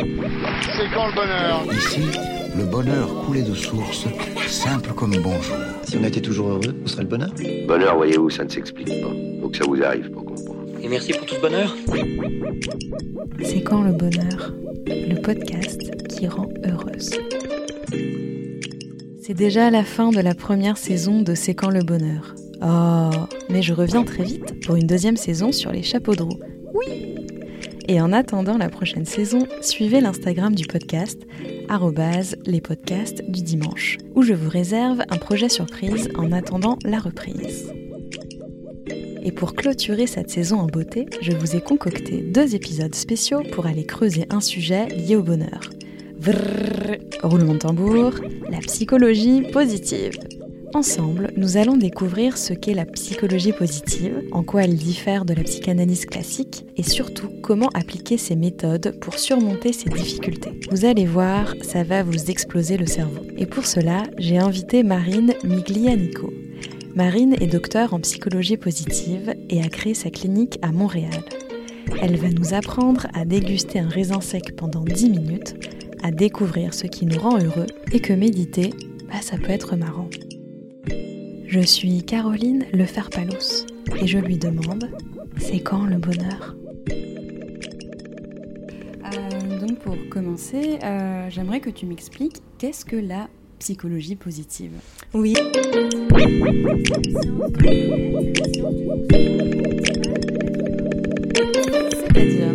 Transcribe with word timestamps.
C'est 0.00 0.90
quand 0.94 1.08
le 1.08 1.14
bonheur 1.14 1.66
Ici, 1.72 2.00
le 2.56 2.64
bonheur 2.64 3.22
coulait 3.26 3.42
de 3.42 3.54
source, 3.54 4.06
simple 4.46 4.94
comme 4.94 5.10
bonjour. 5.22 5.56
Si 5.82 5.98
on 5.98 6.04
était 6.04 6.22
toujours 6.22 6.48
heureux, 6.48 6.74
où 6.82 6.88
serait 6.88 7.02
le 7.02 7.08
bonheur 7.08 7.30
Bonheur, 7.68 7.96
voyez-vous, 7.96 8.30
ça 8.30 8.44
ne 8.44 8.48
s'explique 8.48 8.88
pas. 9.02 9.10
Faut 9.42 9.48
que 9.50 9.58
ça 9.58 9.64
vous 9.66 9.82
arrive 9.82 10.10
pour 10.10 10.24
comprendre. 10.24 10.60
Et 10.82 10.88
merci 10.88 11.12
pour 11.12 11.26
tout 11.26 11.34
ce 11.34 11.40
bonheur. 11.40 11.76
C'est 13.42 13.62
quand 13.62 13.82
le 13.82 13.92
bonheur 13.92 14.54
Le 14.86 15.20
podcast 15.20 15.90
qui 16.08 16.26
rend 16.26 16.48
heureuse. 16.64 17.10
C'est 19.20 19.34
déjà 19.34 19.70
la 19.70 19.84
fin 19.84 20.10
de 20.10 20.20
la 20.20 20.34
première 20.34 20.78
saison 20.78 21.20
de 21.20 21.34
C'est 21.34 21.54
quand 21.54 21.70
le 21.70 21.82
bonheur. 21.82 22.34
Oh, 22.62 23.10
mais 23.50 23.60
je 23.60 23.74
reviens 23.74 24.04
très 24.04 24.24
vite 24.24 24.64
pour 24.64 24.76
une 24.76 24.86
deuxième 24.86 25.16
saison 25.18 25.52
sur 25.52 25.72
les 25.72 25.82
chapeaux 25.82 26.14
de 26.14 26.22
roue. 26.22 26.40
Oui 26.72 27.09
Et 27.88 28.00
en 28.00 28.12
attendant 28.12 28.58
la 28.58 28.68
prochaine 28.68 29.04
saison, 29.04 29.46
suivez 29.60 30.00
l'Instagram 30.00 30.54
du 30.54 30.66
podcast, 30.66 31.20
les 32.46 32.60
podcasts 32.60 33.22
du 33.30 33.42
dimanche, 33.42 33.98
où 34.14 34.22
je 34.22 34.34
vous 34.34 34.50
réserve 34.50 35.02
un 35.08 35.16
projet 35.16 35.48
surprise 35.48 36.08
en 36.16 36.32
attendant 36.32 36.78
la 36.84 36.98
reprise. 36.98 37.72
Et 39.22 39.32
pour 39.32 39.54
clôturer 39.54 40.06
cette 40.06 40.30
saison 40.30 40.58
en 40.60 40.66
beauté, 40.66 41.06
je 41.20 41.32
vous 41.32 41.56
ai 41.56 41.60
concocté 41.60 42.22
deux 42.22 42.54
épisodes 42.54 42.94
spéciaux 42.94 43.42
pour 43.52 43.66
aller 43.66 43.84
creuser 43.84 44.26
un 44.30 44.40
sujet 44.40 44.86
lié 44.86 45.16
au 45.16 45.22
bonheur. 45.22 45.60
Vrrr, 46.18 46.98
roulement 47.22 47.54
de 47.54 47.58
tambour, 47.58 48.12
la 48.50 48.58
psychologie 48.58 49.42
positive. 49.52 50.18
Ensemble, 50.72 51.32
nous 51.36 51.56
allons 51.56 51.76
découvrir 51.76 52.38
ce 52.38 52.52
qu'est 52.52 52.74
la 52.74 52.84
psychologie 52.84 53.52
positive, 53.52 54.22
en 54.30 54.44
quoi 54.44 54.62
elle 54.62 54.76
diffère 54.76 55.24
de 55.24 55.34
la 55.34 55.42
psychanalyse 55.42 56.06
classique 56.06 56.64
et 56.76 56.84
surtout 56.84 57.28
comment 57.42 57.70
appliquer 57.74 58.16
ces 58.16 58.36
méthodes 58.36 58.96
pour 59.00 59.18
surmonter 59.18 59.72
ces 59.72 59.90
difficultés. 59.90 60.60
Vous 60.70 60.84
allez 60.84 61.06
voir, 61.06 61.54
ça 61.62 61.82
va 61.82 62.04
vous 62.04 62.30
exploser 62.30 62.76
le 62.76 62.86
cerveau. 62.86 63.22
Et 63.36 63.46
pour 63.46 63.66
cela, 63.66 64.04
j'ai 64.18 64.38
invité 64.38 64.84
Marine 64.84 65.34
Miglianico. 65.42 66.32
Marine 66.94 67.34
est 67.40 67.48
docteur 67.48 67.92
en 67.92 67.98
psychologie 67.98 68.56
positive 68.56 69.34
et 69.48 69.62
a 69.62 69.68
créé 69.68 69.94
sa 69.94 70.10
clinique 70.10 70.60
à 70.62 70.70
Montréal. 70.70 71.24
Elle 72.00 72.16
va 72.16 72.28
nous 72.28 72.54
apprendre 72.54 73.08
à 73.12 73.24
déguster 73.24 73.80
un 73.80 73.88
raisin 73.88 74.20
sec 74.20 74.54
pendant 74.54 74.84
10 74.84 75.10
minutes, 75.10 75.56
à 76.04 76.12
découvrir 76.12 76.74
ce 76.74 76.86
qui 76.86 77.06
nous 77.06 77.18
rend 77.18 77.38
heureux 77.38 77.66
et 77.92 77.98
que 77.98 78.12
méditer, 78.12 78.70
bah, 79.08 79.20
ça 79.20 79.36
peut 79.36 79.50
être 79.50 79.74
marrant. 79.74 80.08
Je 81.50 81.58
suis 81.58 82.04
Caroline 82.04 82.64
Leferpalos 82.72 83.66
et 84.00 84.06
je 84.06 84.18
lui 84.18 84.36
demande 84.38 84.88
c'est 85.36 85.58
quand 85.58 85.84
le 85.84 85.96
bonheur? 85.96 86.54
Euh, 89.04 89.58
Donc 89.58 89.80
pour 89.80 89.96
commencer, 90.10 90.78
euh, 90.84 91.28
j'aimerais 91.28 91.58
que 91.58 91.70
tu 91.70 91.86
m'expliques 91.86 92.36
qu'est-ce 92.58 92.84
que 92.84 92.94
la 92.94 93.28
psychologie 93.58 94.14
positive? 94.14 94.70
Oui. 95.12 95.34
C'est-à-dire? 101.90 102.54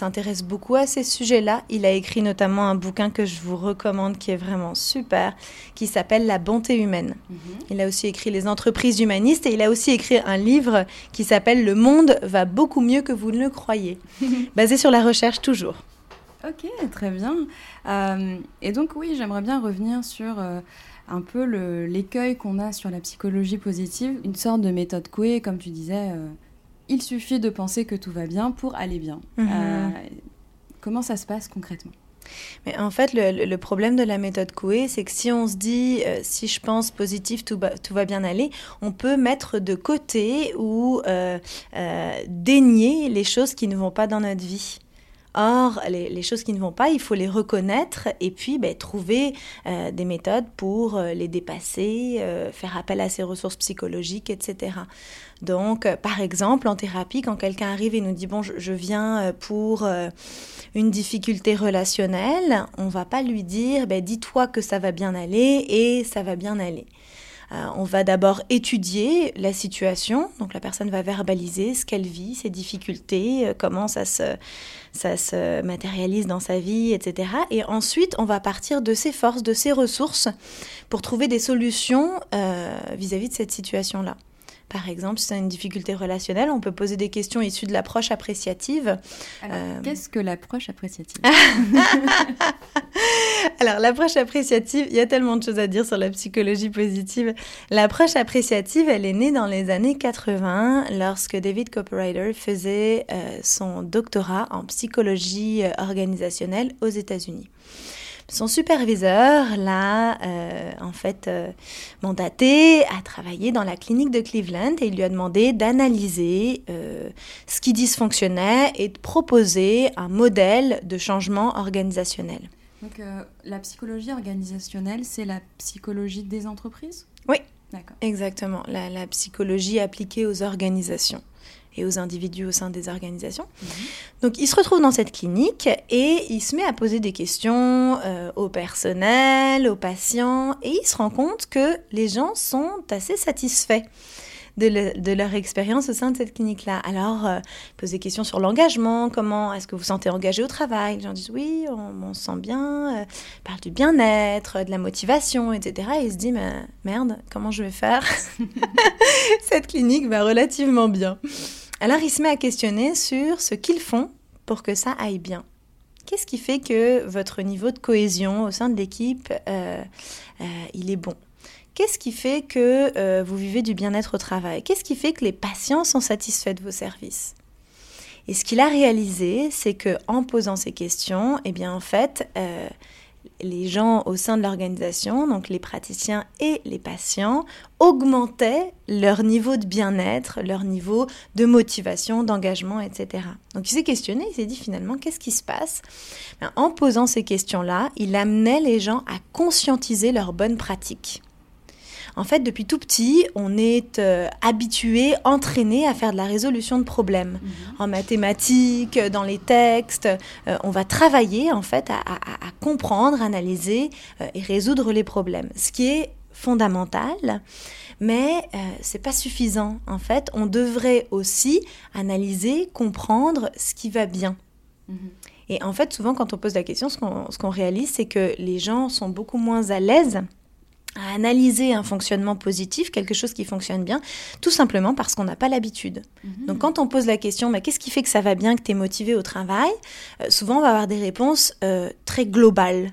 s'intéresse 0.00 0.42
beaucoup 0.42 0.74
à 0.74 0.86
ces 0.86 1.04
sujets-là. 1.04 1.62
Il 1.68 1.84
a 1.84 1.90
écrit 1.90 2.22
notamment 2.22 2.68
un 2.68 2.74
bouquin 2.74 3.10
que 3.10 3.24
je 3.24 3.40
vous 3.40 3.56
recommande 3.56 4.18
qui 4.18 4.30
est 4.30 4.36
vraiment 4.36 4.74
super, 4.74 5.36
qui 5.74 5.86
s'appelle 5.86 6.26
La 6.26 6.38
bonté 6.38 6.78
humaine. 6.80 7.14
Il 7.70 7.80
a 7.80 7.86
aussi 7.86 8.06
écrit 8.06 8.30
Les 8.30 8.48
entreprises 8.48 9.00
humanistes 9.00 9.46
et 9.46 9.52
il 9.52 9.62
a 9.62 9.70
aussi 9.70 9.90
écrit 9.90 10.18
un 10.24 10.36
livre 10.36 10.86
qui 11.12 11.24
s'appelle 11.24 11.64
Le 11.64 11.74
monde 11.74 12.18
va 12.22 12.44
beaucoup 12.46 12.80
mieux 12.80 13.02
que 13.02 13.12
vous 13.12 13.30
ne 13.30 13.38
le 13.38 13.50
croyez, 13.50 13.98
basé 14.56 14.76
sur 14.76 14.90
la 14.90 15.02
recherche 15.02 15.40
toujours. 15.40 15.76
Ok, 16.42 16.66
très 16.90 17.10
bien. 17.10 17.36
Euh, 17.86 18.36
et 18.62 18.72
donc 18.72 18.96
oui, 18.96 19.14
j'aimerais 19.18 19.42
bien 19.42 19.60
revenir 19.60 20.02
sur 20.02 20.38
euh, 20.38 20.60
un 21.08 21.20
peu 21.20 21.44
l'écueil 21.84 22.36
qu'on 22.36 22.58
a 22.58 22.72
sur 22.72 22.88
la 22.88 23.00
psychologie 23.00 23.58
positive, 23.58 24.18
une 24.24 24.34
sorte 24.34 24.62
de 24.62 24.70
méthode 24.70 25.08
Coué, 25.08 25.42
comme 25.42 25.58
tu 25.58 25.68
disais. 25.68 26.12
euh, 26.12 26.28
il 26.90 27.00
suffit 27.02 27.40
de 27.40 27.48
penser 27.48 27.84
que 27.86 27.94
tout 27.94 28.12
va 28.12 28.26
bien 28.26 28.50
pour 28.50 28.74
aller 28.74 28.98
bien. 28.98 29.20
Mhm. 29.38 29.48
Euh, 29.50 29.88
comment 30.82 31.00
ça 31.02 31.16
se 31.16 31.24
passe 31.24 31.48
concrètement? 31.48 31.92
Mais 32.66 32.76
en 32.78 32.90
fait, 32.90 33.12
le, 33.14 33.32
le- 33.32 33.44
le 33.46 33.58
problème 33.58 33.96
de 33.96 34.02
la 34.04 34.18
méthode 34.18 34.52
Coué, 34.52 34.86
c'est 34.88 35.04
que 35.04 35.10
si 35.10 35.32
on 35.32 35.48
se 35.48 35.56
dit, 35.56 36.02
euh, 36.06 36.20
si 36.22 36.46
je 36.46 36.60
pense 36.60 36.90
positif, 36.90 37.44
tout, 37.44 37.58
va- 37.58 37.76
tout 37.78 37.94
va 37.94 38.04
bien 38.04 38.22
aller, 38.24 38.50
on 38.82 38.92
peut 38.92 39.16
mettre 39.16 39.58
de 39.58 39.74
côté 39.74 40.54
ou 40.56 41.00
euh, 41.06 41.38
euh, 41.76 42.12
dénier 42.28 43.08
les 43.08 43.24
choses 43.24 43.54
qui 43.54 43.66
ne 43.68 43.74
vont 43.76 43.90
pas 43.90 44.06
dans 44.06 44.20
notre 44.20 44.44
vie. 44.44 44.78
Or, 45.34 45.80
les, 45.88 46.22
choses 46.22 46.42
qui 46.42 46.52
ne 46.52 46.58
vont 46.58 46.72
pas, 46.72 46.88
il 46.88 46.98
faut 46.98 47.14
les 47.14 47.28
reconnaître 47.28 48.08
et 48.20 48.32
puis 48.32 48.58
ben, 48.58 48.74
trouver 48.74 49.34
euh, 49.66 49.92
des 49.92 50.04
méthodes 50.04 50.46
pour 50.56 50.96
euh, 50.96 51.14
les 51.14 51.28
dépasser, 51.28 52.16
euh, 52.18 52.50
faire 52.50 52.76
appel 52.76 53.00
à 53.00 53.08
ses 53.08 53.22
ressources 53.22 53.56
psychologiques, 53.56 54.28
etc. 54.28 54.72
Donc, 55.40 55.86
par 56.02 56.20
exemple, 56.20 56.66
en 56.66 56.74
thérapie, 56.74 57.22
quand 57.22 57.36
quelqu'un 57.36 57.70
arrive 57.70 57.94
et 57.94 58.00
nous 58.00 58.12
dit 58.12 58.26
bon, 58.26 58.42
je, 58.42 58.72
viens 58.72 59.32
pour 59.38 59.88
une 60.74 60.90
difficulté 60.90 61.54
relationnelle, 61.54 62.66
on 62.76 62.88
va 62.88 63.04
pas 63.04 63.22
lui 63.22 63.42
dire 63.42 63.86
ben, 63.86 64.02
dis-toi 64.04 64.48
que 64.48 64.60
ça 64.60 64.78
va 64.78 64.92
bien 64.92 65.14
aller 65.14 65.64
et 65.68 66.04
ça 66.04 66.22
va 66.22 66.36
bien 66.36 66.58
aller. 66.58 66.86
Euh, 67.52 67.66
on 67.76 67.84
va 67.84 68.04
d'abord 68.04 68.42
étudier 68.48 69.32
la 69.36 69.52
situation, 69.52 70.30
donc 70.38 70.54
la 70.54 70.60
personne 70.60 70.88
va 70.88 71.02
verbaliser 71.02 71.74
ce 71.74 71.84
qu'elle 71.84 72.06
vit, 72.06 72.36
ses 72.36 72.50
difficultés, 72.50 73.48
euh, 73.48 73.54
comment 73.56 73.88
ça 73.88 74.04
se, 74.04 74.36
ça 74.92 75.16
se 75.16 75.60
matérialise 75.62 76.26
dans 76.26 76.38
sa 76.38 76.60
vie, 76.60 76.92
etc. 76.92 77.28
Et 77.50 77.64
ensuite, 77.64 78.14
on 78.18 78.24
va 78.24 78.38
partir 78.38 78.82
de 78.82 78.94
ses 78.94 79.10
forces, 79.10 79.42
de 79.42 79.52
ses 79.52 79.72
ressources, 79.72 80.28
pour 80.88 81.02
trouver 81.02 81.26
des 81.26 81.40
solutions 81.40 82.12
euh, 82.34 82.78
vis-à-vis 82.96 83.30
de 83.30 83.34
cette 83.34 83.50
situation-là. 83.50 84.16
Par 84.70 84.88
exemple, 84.88 85.18
si 85.18 85.26
c'est 85.26 85.36
une 85.36 85.48
difficulté 85.48 85.94
relationnelle, 85.94 86.48
on 86.48 86.60
peut 86.60 86.70
poser 86.70 86.96
des 86.96 87.08
questions 87.08 87.40
issues 87.40 87.66
de 87.66 87.72
l'approche 87.72 88.12
appréciative. 88.12 88.98
Euh, 89.42 89.80
qu'est-ce 89.82 90.08
que 90.08 90.20
l'approche 90.20 90.68
appréciative? 90.68 91.20
Alors, 93.60 93.80
l'approche 93.80 94.16
appréciative, 94.16 94.86
il 94.88 94.94
y 94.94 95.00
a 95.00 95.06
tellement 95.06 95.36
de 95.36 95.42
choses 95.42 95.58
à 95.58 95.66
dire 95.66 95.84
sur 95.84 95.96
la 95.96 96.08
psychologie 96.10 96.70
positive. 96.70 97.34
L'approche 97.70 98.14
appréciative, 98.14 98.88
elle 98.88 99.04
est 99.04 99.12
née 99.12 99.32
dans 99.32 99.46
les 99.46 99.70
années 99.70 99.98
80 99.98 100.84
lorsque 100.92 101.36
David 101.36 101.70
Copperrider 101.70 102.32
faisait 102.32 103.06
euh, 103.10 103.38
son 103.42 103.82
doctorat 103.82 104.46
en 104.52 104.64
psychologie 104.66 105.64
euh, 105.64 105.72
organisationnelle 105.78 106.76
aux 106.80 106.86
États-Unis. 106.86 107.48
Son 108.30 108.46
superviseur 108.46 109.56
l'a 109.56 110.20
euh, 110.22 110.72
en 110.80 110.92
fait 110.92 111.26
euh, 111.26 111.50
mandaté 112.02 112.84
à 112.84 113.02
travailler 113.02 113.50
dans 113.50 113.64
la 113.64 113.76
clinique 113.76 114.12
de 114.12 114.20
Cleveland 114.20 114.76
et 114.80 114.86
il 114.86 114.94
lui 114.94 115.02
a 115.02 115.08
demandé 115.08 115.52
d'analyser 115.52 116.62
euh, 116.70 117.10
ce 117.48 117.60
qui 117.60 117.72
dysfonctionnait 117.72 118.72
et 118.76 118.88
de 118.88 118.98
proposer 118.98 119.90
un 119.96 120.08
modèle 120.08 120.80
de 120.84 120.96
changement 120.96 121.58
organisationnel. 121.58 122.48
Donc, 122.82 123.02
la 123.44 123.58
psychologie 123.58 124.10
organisationnelle, 124.10 125.04
c'est 125.04 125.26
la 125.26 125.40
psychologie 125.58 126.22
des 126.22 126.46
entreprises? 126.46 127.06
Oui. 127.28 127.36
D'accord. 127.72 127.96
Exactement, 128.00 128.62
la, 128.66 128.88
la 128.88 129.06
psychologie 129.06 129.78
appliquée 129.78 130.24
aux 130.24 130.42
organisations 130.42 131.22
et 131.76 131.84
aux 131.84 131.98
individus 131.98 132.46
au 132.46 132.52
sein 132.52 132.70
des 132.70 132.88
organisations. 132.88 133.46
Donc 134.22 134.38
il 134.38 134.46
se 134.46 134.56
retrouve 134.56 134.80
dans 134.80 134.90
cette 134.90 135.12
clinique 135.12 135.68
et 135.90 136.26
il 136.28 136.40
se 136.40 136.56
met 136.56 136.64
à 136.64 136.72
poser 136.72 137.00
des 137.00 137.12
questions 137.12 137.98
euh, 138.04 138.32
au 138.36 138.48
personnel, 138.48 139.68
aux 139.68 139.76
patients, 139.76 140.56
et 140.62 140.70
il 140.70 140.86
se 140.86 140.96
rend 140.96 141.10
compte 141.10 141.46
que 141.46 141.76
les 141.92 142.08
gens 142.08 142.34
sont 142.34 142.70
assez 142.90 143.16
satisfaits 143.16 143.82
de, 144.68 145.12
leur 145.12 145.34
expérience 145.34 145.88
au 145.88 145.94
sein 145.94 146.10
de 146.10 146.16
cette 146.16 146.34
clinique-là. 146.34 146.78
Alors, 146.78 147.26
euh, 147.26 147.38
poser 147.76 147.96
des 147.96 147.98
questions 147.98 148.24
sur 148.24 148.40
l'engagement, 148.40 149.08
comment 149.08 149.54
est-ce 149.54 149.66
que 149.66 149.74
vous 149.74 149.80
vous 149.80 149.84
sentez 149.84 150.10
engagé 150.10 150.42
au 150.42 150.46
travail 150.46 150.96
Les 150.96 151.02
gens 151.02 151.12
disent 151.12 151.30
oui, 151.30 151.66
on, 151.68 152.12
se 152.14 152.22
sent 152.24 152.36
bien, 152.36 153.00
euh, 153.00 153.04
parle 153.44 153.60
du 153.60 153.70
bien-être, 153.70 154.64
de 154.64 154.70
la 154.70 154.78
motivation, 154.78 155.52
etc. 155.52 155.88
Et 156.00 156.06
ils 156.06 156.12
se 156.12 156.16
disent, 156.16 156.32
mais 156.32 156.52
merde, 156.84 157.16
comment 157.32 157.50
je 157.50 157.62
vais 157.62 157.70
faire 157.70 158.04
Cette 159.42 159.66
clinique 159.66 160.08
va 160.08 160.24
relativement 160.24 160.88
bien. 160.88 161.18
Alors, 161.80 161.98
il 162.02 162.10
se 162.10 162.22
met 162.22 162.28
à 162.28 162.36
questionner 162.36 162.94
sur 162.94 163.40
ce 163.40 163.54
qu'ils 163.54 163.80
font 163.80 164.10
pour 164.46 164.62
que 164.62 164.74
ça 164.74 164.92
aille 164.92 165.18
bien. 165.18 165.44
Qu'est-ce 166.06 166.26
qui 166.26 166.38
fait 166.38 166.58
que 166.58 167.06
votre 167.06 167.40
niveau 167.42 167.70
de 167.70 167.78
cohésion 167.78 168.44
au 168.44 168.50
sein 168.50 168.68
de 168.68 168.76
l'équipe, 168.76 169.32
euh, 169.48 169.82
euh, 170.40 170.44
il 170.74 170.90
est 170.90 170.96
bon? 170.96 171.14
Qu'est-ce 171.80 171.98
qui 171.98 172.12
fait 172.12 172.42
que 172.42 172.92
euh, 172.98 173.24
vous 173.26 173.38
vivez 173.38 173.62
du 173.62 173.72
bien-être 173.72 174.16
au 174.16 174.18
travail? 174.18 174.62
Qu'est-ce 174.62 174.84
qui 174.84 174.94
fait 174.94 175.14
que 175.14 175.24
les 175.24 175.32
patients 175.32 175.82
sont 175.84 176.00
satisfaits 176.00 176.52
de 176.52 176.62
vos 176.62 176.70
services? 176.70 177.34
Et 178.28 178.34
ce 178.34 178.44
qu'il 178.44 178.60
a 178.60 178.68
réalisé, 178.68 179.48
c'est 179.50 179.72
que 179.72 179.96
en 180.06 180.22
posant 180.22 180.56
ces 180.56 180.72
questions, 180.72 181.38
eh 181.46 181.52
bien 181.52 181.72
en 181.72 181.80
fait, 181.80 182.28
les 183.40 183.66
gens 183.66 184.02
au 184.04 184.14
sein 184.16 184.36
de 184.36 184.42
l'organisation, 184.42 185.26
donc 185.26 185.48
les 185.48 185.58
praticiens 185.58 186.26
et 186.38 186.60
les 186.66 186.78
patients, 186.78 187.46
augmentaient 187.78 188.74
leur 188.86 189.22
niveau 189.22 189.56
de 189.56 189.64
bien-être, 189.64 190.40
leur 190.42 190.64
niveau 190.64 191.06
de 191.34 191.46
motivation, 191.46 192.24
d'engagement, 192.24 192.80
etc. 192.80 193.24
Donc 193.54 193.70
il 193.70 193.74
s'est 193.74 193.84
questionné, 193.84 194.26
il 194.30 194.34
s'est 194.34 194.44
dit 194.44 194.54
finalement 194.54 194.98
qu'est-ce 194.98 195.18
qui 195.18 195.30
se 195.30 195.42
passe? 195.42 195.80
Ben, 196.42 196.52
En 196.56 196.70
posant 196.70 197.06
ces 197.06 197.24
questions-là, 197.24 197.88
il 197.96 198.16
amenait 198.16 198.60
les 198.60 198.80
gens 198.80 198.98
à 199.06 199.16
conscientiser 199.32 200.12
leurs 200.12 200.34
bonnes 200.34 200.58
pratiques. 200.58 201.22
En 202.20 202.24
fait, 202.24 202.40
depuis 202.40 202.66
tout 202.66 202.78
petit, 202.78 203.26
on 203.34 203.56
est 203.56 203.98
euh, 203.98 204.28
habitué, 204.42 205.14
entraîné 205.24 205.88
à 205.88 205.94
faire 205.94 206.12
de 206.12 206.18
la 206.18 206.26
résolution 206.26 206.78
de 206.78 206.84
problèmes. 206.84 207.40
Mhm. 207.42 207.50
En 207.78 207.88
mathématiques, 207.88 208.98
dans 209.10 209.22
les 209.22 209.38
textes, 209.38 210.06
euh, 210.46 210.58
on 210.62 210.68
va 210.68 210.84
travailler 210.84 211.50
en 211.50 211.62
fait 211.62 211.88
à, 211.88 212.02
comprendre, 212.60 213.22
analyser 213.22 213.88
euh, 214.20 214.28
et 214.34 214.42
résoudre 214.42 214.92
les 214.92 215.02
problèmes. 215.02 215.48
Ce 215.56 215.72
qui 215.72 215.86
est 215.86 216.12
fondamental, 216.30 217.40
mais 218.00 218.48
c'est 218.82 219.02
pas 219.02 219.12
suffisant. 219.12 219.78
En 219.86 219.98
fait, 219.98 220.28
on 220.34 220.44
devrait 220.44 221.06
aussi 221.10 221.62
analyser, 221.94 222.68
comprendre 222.74 223.50
ce 223.56 223.74
qui 223.74 223.88
va 223.88 224.04
bien. 224.04 224.36
Mhm. 224.88 224.98
Et 225.48 225.62
en 225.62 225.72
fait, 225.72 225.94
souvent, 225.94 226.14
quand 226.14 226.34
on 226.34 226.36
pose 226.36 226.54
la 226.54 226.64
question, 226.64 226.90
ce 226.90 226.98
qu'on 226.98 227.50
réalise, 227.50 227.90
c'est 227.90 228.04
que 228.04 228.34
les 228.38 228.58
gens 228.58 228.90
sont 228.90 229.08
beaucoup 229.08 229.38
moins 229.38 229.70
à 229.70 229.80
l'aise 229.80 230.20
à 230.96 231.14
analyser 231.14 231.72
un 231.72 231.82
fonctionnement 231.82 232.36
positif, 232.36 232.90
quelque 232.90 233.14
chose 233.14 233.32
qui 233.32 233.44
fonctionne 233.44 233.84
bien, 233.84 234.00
tout 234.40 234.50
simplement 234.50 234.94
parce 234.94 235.14
qu'on 235.14 235.24
n'a 235.24 235.36
pas 235.36 235.48
l'habitude. 235.48 236.02
Mhm. 236.24 236.46
Donc 236.46 236.58
quand 236.58 236.78
on 236.78 236.88
pose 236.88 237.06
la 237.06 237.16
question, 237.16 237.48
mais 237.50 237.60
qu'est-ce 237.60 237.78
qui 237.78 237.90
fait 237.90 238.02
que 238.02 238.08
ça 238.08 238.20
va 238.20 238.34
bien, 238.34 238.56
que 238.56 238.62
tu 238.62 238.72
es 238.72 238.74
motivé 238.74 239.14
au 239.14 239.22
travail 239.22 239.70
euh, 240.20 240.30
Souvent 240.30 240.58
on 240.58 240.62
va 240.62 240.70
avoir 240.70 240.86
des 240.86 240.98
réponses 240.98 241.54
euh, 241.62 241.90
très 242.04 242.26
globales. 242.26 242.92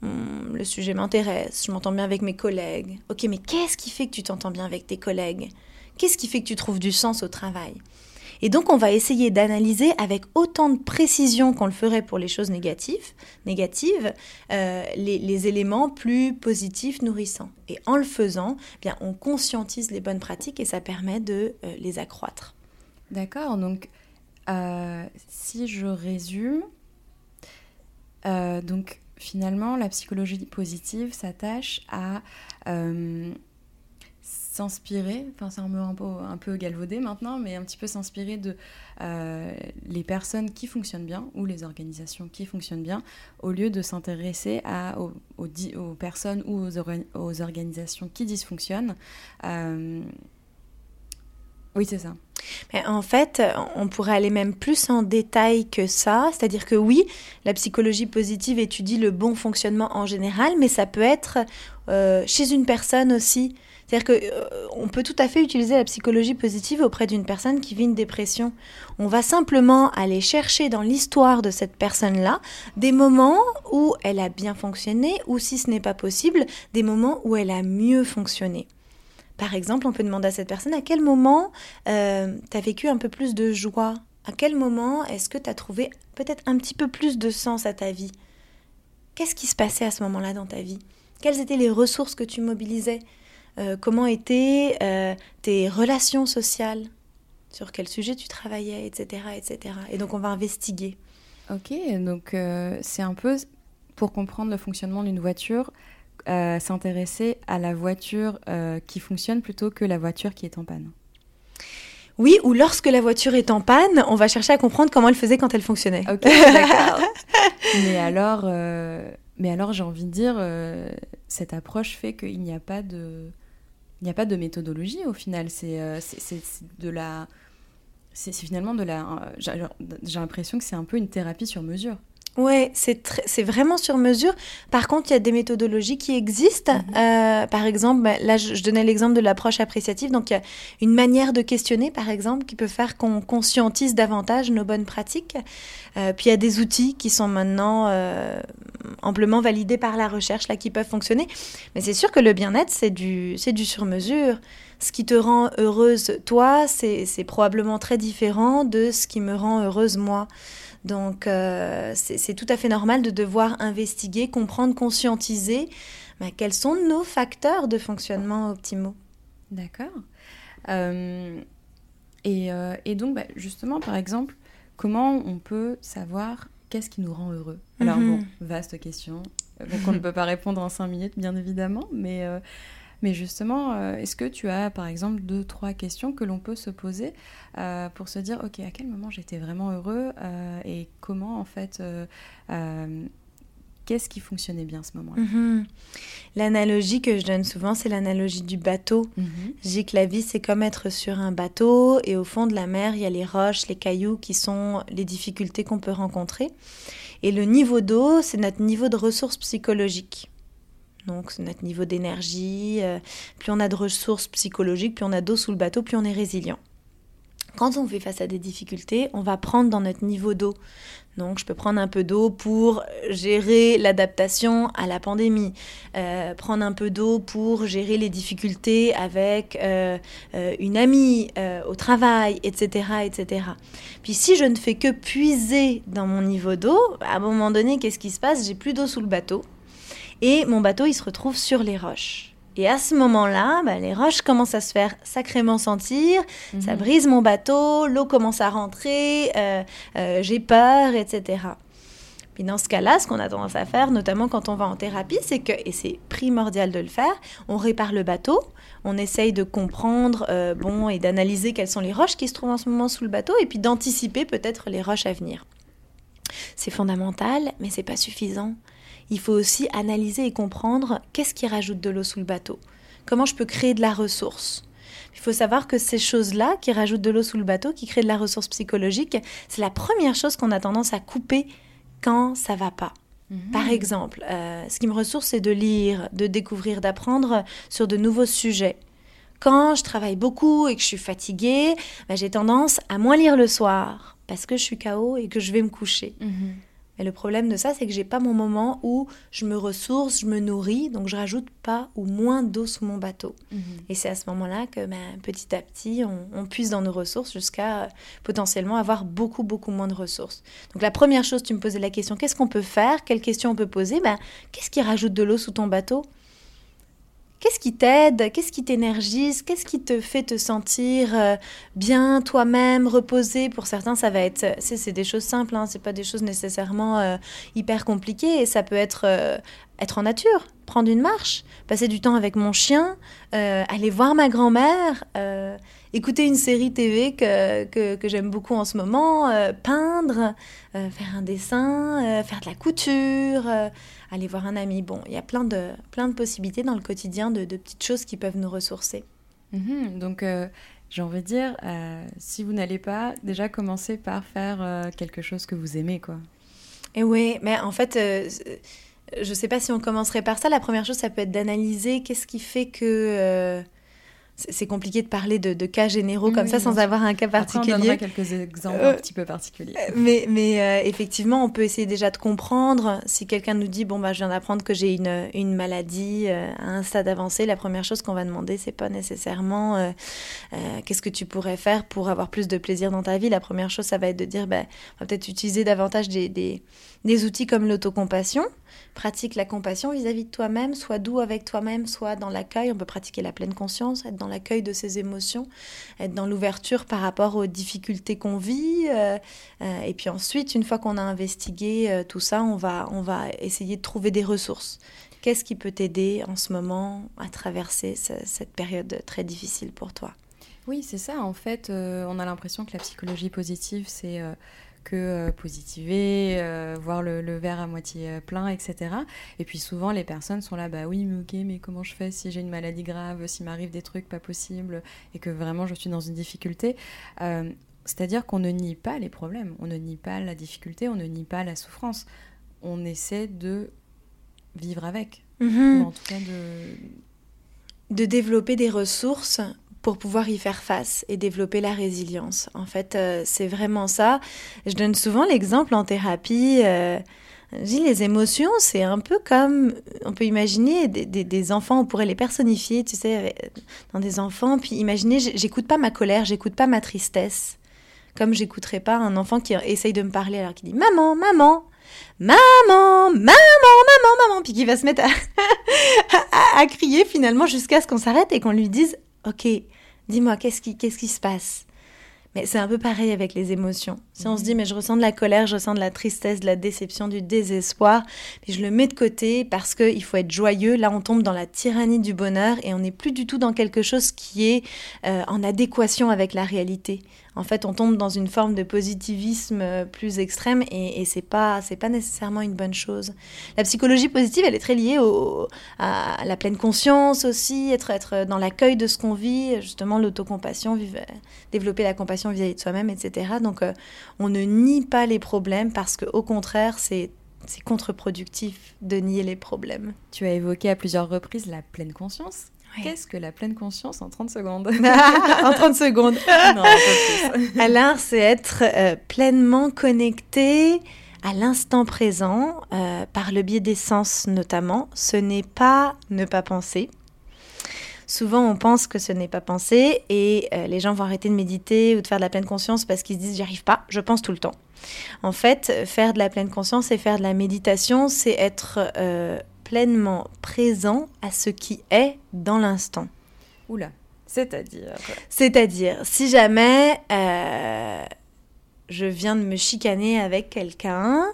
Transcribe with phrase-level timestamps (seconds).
[0.00, 3.00] Hmm, le sujet m'intéresse, je m'entends bien avec mes collègues.
[3.08, 5.50] Ok, mais qu'est-ce qui fait que tu t'entends bien avec tes collègues?
[5.96, 7.74] Qu'est-ce qui fait que tu trouves du sens au travail?
[8.40, 12.28] Et donc, on va essayer d'analyser avec autant de précision qu'on le ferait pour les
[12.28, 13.12] choses négatives,
[13.46, 14.14] négatives
[14.52, 17.50] euh, les, éléments plus positifs, nourrissants.
[17.68, 21.54] Et en le faisant, eh bien, on conscientise les bonnes pratiques et ça permet de
[21.64, 22.54] euh, les accroître.
[23.10, 23.56] D'accord.
[23.56, 23.88] Donc,
[24.48, 26.62] euh, si je résume,
[28.24, 32.20] donc finalement, la psychologie positive s'attache à
[34.58, 38.56] s'inspirer, enfin c'est un peu, un peu galvaudé maintenant, mais un petit peu s'inspirer de
[39.00, 39.52] euh,
[39.86, 43.02] les personnes qui fonctionnent bien ou les organisations qui fonctionnent bien,
[43.40, 44.60] au lieu de s'intéresser
[44.96, 46.68] aux, personnes ou
[47.14, 48.96] aux, organisations qui dysfonctionnent.
[49.44, 50.02] Euh,
[51.76, 52.16] oui, c'est ça.
[52.86, 53.40] En fait,
[53.76, 56.30] on pourrait aller même plus en détail que ça.
[56.32, 57.04] C'est-à-dire que oui,
[57.44, 61.38] la psychologie positive étudie le bon fonctionnement en général, mais ça peut être
[61.88, 63.54] euh, chez une personne aussi.
[63.88, 67.74] C'est-à-dire qu'on euh, peut tout à fait utiliser la psychologie positive auprès d'une personne qui
[67.74, 68.52] vit une dépression.
[68.98, 72.40] On va simplement aller chercher dans l'histoire de cette personne-là
[72.76, 73.40] des moments
[73.72, 76.44] où elle a bien fonctionné ou si ce n'est pas possible,
[76.74, 78.68] des moments où elle a mieux fonctionné.
[79.38, 81.50] Par exemple, on peut demander à cette personne à quel moment
[81.88, 83.94] euh, tu as vécu un peu plus de joie?
[84.26, 87.64] À quel moment est-ce que tu as trouvé peut-être un petit peu plus de sens
[87.64, 88.12] à ta vie?
[89.14, 90.80] Qu'est-ce qui se passait à ce moment-là dans ta vie?
[91.22, 93.00] Quelles étaient les ressources que tu mobilisais?
[93.58, 96.84] Euh, comment étaient euh, tes relations sociales,
[97.50, 99.74] sur quel sujet tu travaillais, etc., etc.
[99.90, 100.96] Et donc on va investiguer.
[101.50, 103.36] Ok, donc euh, c'est un peu
[103.96, 105.72] pour comprendre le fonctionnement d'une voiture,
[106.26, 108.38] s'intéresser à la voiture
[108.86, 110.90] qui fonctionne plutôt que la voiture qui est en panne.
[112.18, 115.14] Oui, ou lorsque la voiture est en panne, on va chercher à comprendre comment elle
[115.14, 116.04] faisait quand elle fonctionnait.
[116.08, 117.00] Ok, d'accord.
[117.76, 118.44] mais alors,
[119.38, 120.36] mais alors j'ai envie de dire,
[121.28, 123.32] cette approche fait qu'il n'y a pas de
[124.00, 125.50] il n'y a pas de méthodologie au final.
[125.50, 126.00] C'est euh,
[126.78, 127.28] de la.
[128.12, 129.32] C'est finalement de la.
[129.38, 131.96] J'ai l'impression que c'est un peu une thérapie sur mesure.
[132.38, 134.32] Ouais, c'est vraiment sur mesure.
[134.70, 136.72] Par contre, il y a des méthodologies qui existent.
[136.72, 136.96] Mhm.
[136.96, 140.12] Euh, par exemple, bah, là, je, donnais l'exemple de l'approche appréciative.
[140.12, 140.42] Donc, il y a
[140.80, 145.36] une manière de questionner, par exemple, qui peut faire qu'on conscientise davantage nos bonnes pratiques.
[145.96, 148.40] Euh, puis, il y a des outils qui sont maintenant euh,
[149.02, 151.26] amplement validés par la recherche, là, qui peuvent fonctionner.
[151.74, 154.38] Mais c'est sûr que le bien-être, c'est du, du sur-mesure.
[154.78, 159.64] Ce qui te rend heureuse, toi, c'est probablement très différent de ce qui me rend
[159.64, 160.28] heureuse, moi.
[160.88, 165.68] Donc euh, c'est tout à fait normal de devoir investiguer, comprendre, conscientiser
[166.36, 168.96] quels sont nos facteurs de fonctionnement optimaux.
[169.52, 169.86] D'accord.
[170.68, 171.40] Euh,
[172.26, 174.34] euh, et, donc bah, justement, par exemple,
[174.76, 177.60] comment on peut savoir qu'est-ce qui nous rend heureux?
[177.80, 178.18] Alors mhm.
[178.18, 179.22] bon, vaste question,
[179.60, 182.26] donc on ne peut pas répondre en cinq minutes, bien évidemment, mais
[183.02, 186.56] mais justement, euh, est-ce que tu as, par exemple, deux, trois questions que l'on peut
[186.56, 187.12] se poser
[187.56, 191.44] euh, pour se dire, OK, à quel moment j'étais vraiment heureux euh, et comment, en
[191.44, 191.82] fait,
[193.86, 195.22] qu'est-ce qui fonctionnait bien à ce moment-là?
[195.22, 195.66] Mhm.
[196.36, 199.08] L'analogie que je donne souvent, c'est l'analogie du bateau.
[199.16, 199.26] Mhm.
[199.62, 202.54] Je dis que la vie, c'est comme être sur un bateau et au fond de
[202.54, 205.92] la mer, il y a les roches, les cailloux qui sont les difficultés qu'on peut
[205.92, 206.50] rencontrer.
[207.22, 210.30] Et le niveau d'eau, c'est notre niveau de ressources psychologiques.
[211.08, 212.80] Donc, notre niveau d'énergie.
[212.82, 212.98] euh,
[213.38, 216.04] plus on a de ressources psychologiques, plus on a d'eau sous le bateau, plus on
[216.04, 216.58] est résilient.
[217.56, 220.54] Quand on fait face à des difficultés, on va prendre dans notre niveau d'eau.
[221.16, 225.54] Donc, je peux prendre un peu d'eau pour gérer l'adaptation à la pandémie,
[225.96, 229.98] euh, prendre un peu d'eau pour gérer les difficultés avec euh,
[230.60, 231.30] une amie
[231.66, 233.46] au travail, etc., etc.
[234.02, 237.78] Puis, si je ne fais que puiser dans mon niveau d'eau, à un moment donné,
[237.78, 238.46] qu'est-ce qui se passe?
[238.46, 239.42] J'ai plus d'eau sous le bateau
[240.22, 242.34] et mon bateau, il se retrouve sur les roches.
[242.56, 246.22] Et à ce moment-là, bah, les roches commencent à se faire sacrément sentir,
[246.60, 246.78] ça Mhm.
[246.78, 249.62] brise mon bateau, l'eau commence à rentrer, euh,
[249.96, 251.38] euh, j'ai peur, etc.
[252.34, 254.74] Puis dans ce cas-là, ce qu'on a tendance à faire, notamment quand on va en
[254.76, 257.12] thérapie, c'est que, et c'est primordial de le faire,
[257.46, 258.40] on répare le bateau,
[258.84, 262.50] on essaye de comprendre, euh, bon, et d'analyser quelles sont les roches qui se trouvent
[262.50, 265.46] en ce moment sous le bateau, et puis d'anticiper peut-être les roches à venir.
[266.56, 268.54] C'est fondamental, mais c'est pas suffisant.
[269.10, 272.58] Il faut aussi analyser et comprendre qu'est-ce qui rajoute de l'eau sous le bateau.
[273.06, 274.64] Comment je peux créer de la ressource?
[275.14, 278.02] Il faut savoir que ces choses-là qui rajoutent de l'eau sous le bateau, qui créent
[278.02, 279.16] de la ressource psychologique,
[279.48, 281.46] c'est la première chose qu'on a tendance à couper
[282.02, 282.92] quand ça va pas.
[283.30, 283.50] Mhm.
[283.52, 287.96] Par exemple, euh, ce qui me ressource, c'est de lire, de découvrir, d'apprendre sur de
[287.96, 288.76] nouveaux sujets.
[289.40, 291.74] Quand je travaille beaucoup et que je suis fatiguée,
[292.08, 295.40] bah, j'ai tendance à moins lire le soir parce que je suis KO et que
[295.40, 296.14] je vais me coucher.
[296.20, 296.54] Mhm.
[296.98, 300.20] Mais le problème de ça, c'est que j'ai pas mon moment où je me ressource,
[300.20, 303.34] je me nourris, donc je rajoute pas ou moins d'eau sous mon bateau.
[303.52, 303.60] Mhm.
[303.88, 306.92] Et c'est à ce moment-là que ben, petit à petit, on, on puise dans nos
[306.92, 307.86] ressources jusqu'à euh,
[308.24, 310.42] potentiellement avoir beaucoup, beaucoup moins de ressources.
[310.74, 313.04] Donc la première chose, tu me posais la question, qu'est-ce qu'on peut faire?
[313.04, 314.00] Quelles questions on peut poser?
[314.00, 314.18] Ben,
[314.52, 316.04] Qu'est-ce qui rajoute de l'eau sous ton bateau?
[317.40, 318.32] Qu'est-ce qui t'aide?
[318.32, 319.42] Qu'est-ce qui t'énergise?
[319.42, 321.36] Qu'est-ce qui te fait te sentir euh,
[321.76, 323.48] bien toi-même, reposé?
[323.48, 326.98] Pour certains, ça va être, c'est, des choses simples, hein, c'est pas des choses nécessairement
[326.98, 327.16] euh,
[327.54, 328.40] hyper compliquées.
[328.40, 329.38] Et ça peut être euh,
[329.80, 332.96] être en nature, prendre une marche, passer du temps avec mon chien,
[333.30, 335.04] aller voir ma grand-mère,
[335.92, 340.34] écouter une série TV que, que, que j'aime beaucoup en ce moment, euh, peindre,
[340.74, 343.46] euh, faire un dessin, euh, faire de la couture,
[344.10, 344.82] aller voir un ami.
[344.82, 347.82] Bon, il y a plein de, plein de possibilités dans le quotidien de, de petites
[347.82, 349.04] choses qui peuvent nous ressourcer.
[349.52, 349.98] Mhm.
[349.98, 350.24] Donc,
[350.90, 351.56] j'ai envie de dire,
[352.18, 356.16] si vous n'allez pas, déjà commencez par faire quelque chose que vous aimez, quoi.
[356.94, 357.98] Et oui, mais en fait,
[359.20, 360.48] je sais pas si on commencerait par ça.
[360.48, 362.84] La première chose, ça peut être d'analyser qu'est-ce qui fait que.
[362.84, 363.62] euh,
[364.48, 367.26] c'est compliqué de parler de, de cas généraux comme oui, ça sans avoir un cas
[367.26, 367.76] Après, on particulier.
[367.76, 369.74] donnera quelques exemples Euh, un petit peu particuliers.
[369.96, 373.00] Mais, mais euh, effectivement, on peut essayer déjà de comprendre.
[373.04, 376.48] Si quelqu'un nous dit, bon, bah, je viens d'apprendre que j'ai une, une maladie euh,
[376.56, 379.90] à un stade avancé, la première chose qu'on va demander, c'est pas nécessairement euh,
[380.52, 383.30] euh, qu'est-ce que tu pourrais faire pour avoir plus de plaisir dans ta vie.
[383.30, 386.28] La première chose, ça va être de dire, bah, on va peut-être utiliser davantage des,
[386.28, 386.62] des,
[387.04, 388.44] des outils comme l'autocompassion.
[388.94, 392.72] Pratique la compassion vis-à-vis de toi-même, sois doux avec toi-même, sois dans l'accueil.
[392.72, 395.48] On peut pratiquer la pleine conscience, être dans l'accueil de ses émotions,
[396.00, 398.88] être dans l'ouverture par rapport aux difficultés qu'on vit.
[398.90, 399.18] euh,
[399.62, 403.00] euh, et puis ensuite, une fois qu'on a investigué euh, tout ça, on va, on
[403.00, 404.78] va essayer de trouver des ressources.
[405.22, 409.92] Qu'est-ce qui peut t'aider en ce moment à traverser ce- cette période très difficile pour
[409.92, 410.12] toi?
[410.66, 411.20] Oui, c'est ça.
[411.22, 414.20] En fait, on a l'impression que la psychologie positive, c'est
[414.88, 418.94] que euh, positiver, euh, voir le, le verre à moitié euh, plein, etc.
[419.38, 422.10] Et puis souvent, les personnes sont là, bah oui, mais ok, mais comment je fais
[422.10, 424.82] si j'ai une maladie grave, s'il m'arrive des trucs pas possibles
[425.14, 426.76] et que vraiment je suis dans une difficulté
[427.84, 431.04] C'est-à-dire qu'on ne nie pas les problèmes, on ne nie pas la difficulté, on ne
[431.04, 432.06] nie pas la souffrance.
[432.62, 433.70] On essaie de
[434.56, 437.94] vivre avec, ou en tout cas de...
[437.94, 439.40] de développer des ressources
[439.88, 442.50] pour pouvoir y faire face et développer la résilience.
[442.52, 444.20] En fait, euh, c'est vraiment ça.
[444.66, 446.60] Je donne souvent l'exemple en thérapie.
[446.62, 446.98] euh,
[447.52, 449.72] les émotions, c'est un peu comme,
[450.04, 453.34] on peut imaginer des, enfants, on pourrait les personnifier, tu sais,
[453.94, 454.58] dans des enfants.
[454.58, 457.56] Puis imaginez, j'- j'écoute pas ma colère, j'écoute pas ma tristesse.
[458.14, 461.64] Comme j'écouterais pas un enfant qui essaye de me parler alors qu'il dit maman, maman,
[462.18, 462.36] maman,
[462.68, 465.02] maman, maman, maman, puis qui va se mettre
[466.58, 469.46] à crier finalement jusqu'à ce qu'on s'arrête et qu'on lui dise Ok,
[470.08, 471.66] dis-moi, qu'est-ce qui, qu'est-ce qui se passe?
[472.34, 473.96] Mais c'est un peu pareil avec les émotions.
[474.12, 476.40] Si on se dit Mais je ressens de la colère, je ressens de la tristesse,
[476.40, 478.02] de la déception, du désespoir,
[478.42, 481.32] puis je le mets de côté parce qu'il faut être joyeux, là on tombe dans
[481.32, 484.62] la tyrannie du bonheur et on n'est plus du tout dans quelque chose qui est
[485.06, 487.00] euh, en adéquation avec la réalité.
[487.38, 491.22] En fait, on tombe dans une forme de positivisme euh, plus extrême et, et c'est
[491.22, 493.12] pas, pas nécessairement une bonne chose.
[493.56, 495.46] La psychologie positive, elle est très liée au,
[495.78, 500.76] à la pleine conscience aussi, être, être dans l'accueil de ce qu'on vit, justement l'autocompassion,
[501.52, 503.34] développer la compassion vis-à-vis de soi-même, etc.
[503.40, 503.72] Donc, euh,
[504.18, 507.10] on ne nie pas les problèmes parce que, au contraire, c'est
[507.46, 509.94] c'est contre-productif de nier les problèmes.
[510.10, 512.48] Tu as évoqué à plusieurs reprises la pleine conscience.
[512.82, 514.68] Qu'est-ce que la pleine conscience en 30 secondes
[515.44, 516.14] En 30 secondes
[516.56, 517.60] Non, plus.
[517.60, 520.80] Alors, c'est être euh, pleinement connecté
[521.22, 524.88] à l'instant présent, euh, par le biais des sens notamment.
[524.94, 526.90] Ce n'est pas ne pas penser.
[528.06, 531.34] Souvent, on pense que ce n'est pas penser et euh, les gens vont arrêter de
[531.34, 533.84] méditer ou de faire de la pleine conscience parce qu'ils se disent j'y arrive pas,
[533.88, 534.54] je pense tout le temps.
[535.22, 538.78] En fait, faire de la pleine conscience et faire de la méditation, c'est être
[539.68, 543.06] pleinement présent à ce qui est dans l'instant.
[543.68, 543.90] Oula,
[544.26, 544.94] c'est-à-dire
[545.28, 548.02] C'est-à-dire, si jamais euh,
[548.88, 551.26] je viens de me chicaner avec quelqu'un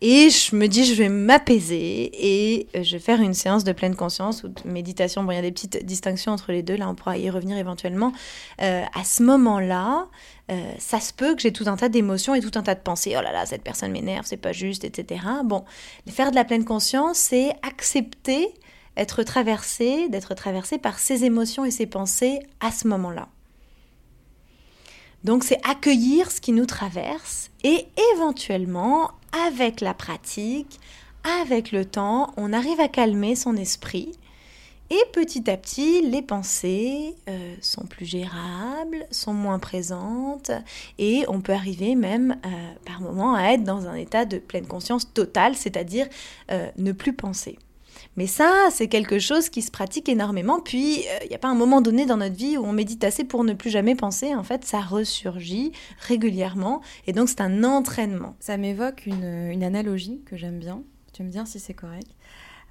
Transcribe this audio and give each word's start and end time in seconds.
et 0.00 0.30
je 0.30 0.54
me 0.54 0.66
dis 0.66 0.84
je 0.84 0.94
vais 0.94 1.08
m'apaiser 1.08 2.10
et 2.12 2.68
je 2.74 2.92
vais 2.92 2.98
faire 2.98 3.20
une 3.20 3.34
séance 3.34 3.64
de 3.64 3.72
pleine 3.72 3.96
conscience 3.96 4.44
ou 4.44 4.48
de 4.48 4.60
méditation. 4.64 5.24
Bon, 5.24 5.32
il 5.32 5.36
y 5.36 5.38
a 5.38 5.42
des 5.42 5.52
petites 5.52 5.84
distinctions 5.84 6.32
entre 6.32 6.52
les 6.52 6.62
deux, 6.62 6.76
là 6.76 6.88
on 6.88 6.94
pourra 6.94 7.18
y 7.18 7.30
revenir 7.30 7.56
éventuellement. 7.56 8.12
Euh, 8.60 8.82
à 8.94 9.04
ce 9.04 9.22
moment-là, 9.22 10.08
euh, 10.50 10.72
ça 10.78 11.00
se 11.00 11.12
peut 11.12 11.34
que 11.34 11.42
j'ai 11.42 11.52
tout 11.52 11.64
un 11.66 11.76
tas 11.76 11.88
d'émotions 11.88 12.34
et 12.34 12.40
tout 12.40 12.58
un 12.58 12.62
tas 12.62 12.74
de 12.74 12.80
pensées. 12.80 13.14
Oh 13.18 13.22
là 13.22 13.32
là, 13.32 13.46
cette 13.46 13.62
personne 13.62 13.92
m'énerve, 13.92 14.26
c'est 14.26 14.36
pas 14.36 14.52
juste, 14.52 14.84
etc. 14.84 15.24
Bon, 15.44 15.64
faire 16.08 16.30
de 16.30 16.36
la 16.36 16.44
pleine 16.44 16.64
conscience, 16.64 17.18
c'est 17.18 17.50
accepter 17.62 18.48
être 18.96 19.22
traversé, 19.22 20.08
d'être 20.08 20.34
traversé 20.34 20.78
par 20.78 20.98
ces 20.98 21.24
émotions 21.24 21.64
et 21.64 21.70
ces 21.70 21.86
pensées 21.86 22.40
à 22.60 22.70
ce 22.70 22.88
moment-là. 22.88 23.28
Donc 25.24 25.44
c'est 25.44 25.60
accueillir 25.66 26.30
ce 26.30 26.40
qui 26.40 26.52
nous 26.52 26.66
traverse 26.66 27.50
et 27.64 27.86
éventuellement, 28.14 29.10
avec 29.46 29.80
la 29.80 29.94
pratique, 29.94 30.80
avec 31.42 31.72
le 31.72 31.84
temps, 31.84 32.32
on 32.36 32.52
arrive 32.52 32.80
à 32.80 32.88
calmer 32.88 33.34
son 33.34 33.56
esprit 33.56 34.12
et 34.88 35.02
petit 35.12 35.50
à 35.50 35.56
petit, 35.56 36.00
les 36.02 36.22
pensées 36.22 37.16
euh, 37.28 37.54
sont 37.60 37.86
plus 37.86 38.06
gérables, 38.06 39.04
sont 39.10 39.32
moins 39.32 39.58
présentes, 39.58 40.52
et 40.98 41.24
on 41.26 41.40
peut 41.40 41.54
arriver 41.54 41.96
même 41.96 42.36
euh, 42.46 42.72
par 42.84 43.00
moments 43.00 43.34
à 43.34 43.52
être 43.52 43.64
dans 43.64 43.88
un 43.88 43.94
état 43.94 44.24
de 44.24 44.38
pleine 44.38 44.66
conscience 44.66 45.12
totale, 45.12 45.56
c'est-à-dire 45.56 46.06
euh, 46.52 46.70
ne 46.76 46.92
plus 46.92 47.12
penser. 47.12 47.58
Mais 48.16 48.26
ça, 48.26 48.68
c'est 48.70 48.88
quelque 48.88 49.18
chose 49.18 49.48
qui 49.48 49.62
se 49.62 49.70
pratique 49.70 50.08
énormément. 50.08 50.60
Puis, 50.60 51.04
il 51.22 51.28
n'y 51.28 51.34
a 51.34 51.38
pas 51.38 51.48
un 51.48 51.54
moment 51.54 51.80
donné 51.80 52.06
dans 52.06 52.16
notre 52.16 52.36
vie 52.36 52.56
où 52.56 52.64
on 52.64 52.72
médite 52.72 53.04
assez 53.04 53.24
pour 53.24 53.44
ne 53.44 53.52
plus 53.52 53.70
jamais 53.70 53.94
penser. 53.94 54.34
En 54.34 54.42
fait, 54.42 54.64
ça 54.64 54.80
ressurgit 54.80 55.72
régulièrement. 56.00 56.80
Et 57.06 57.12
donc, 57.12 57.28
c'est 57.28 57.42
un 57.42 57.64
entraînement. 57.64 58.34
Ça 58.40 58.56
m'évoque 58.56 59.06
une, 59.06 59.62
analogie 59.62 60.22
que 60.24 60.36
j'aime 60.36 60.58
bien. 60.58 60.82
Tu 61.12 61.22
me 61.22 61.30
dire 61.30 61.46
si 61.46 61.60
c'est 61.60 61.74
correct. 61.74 62.08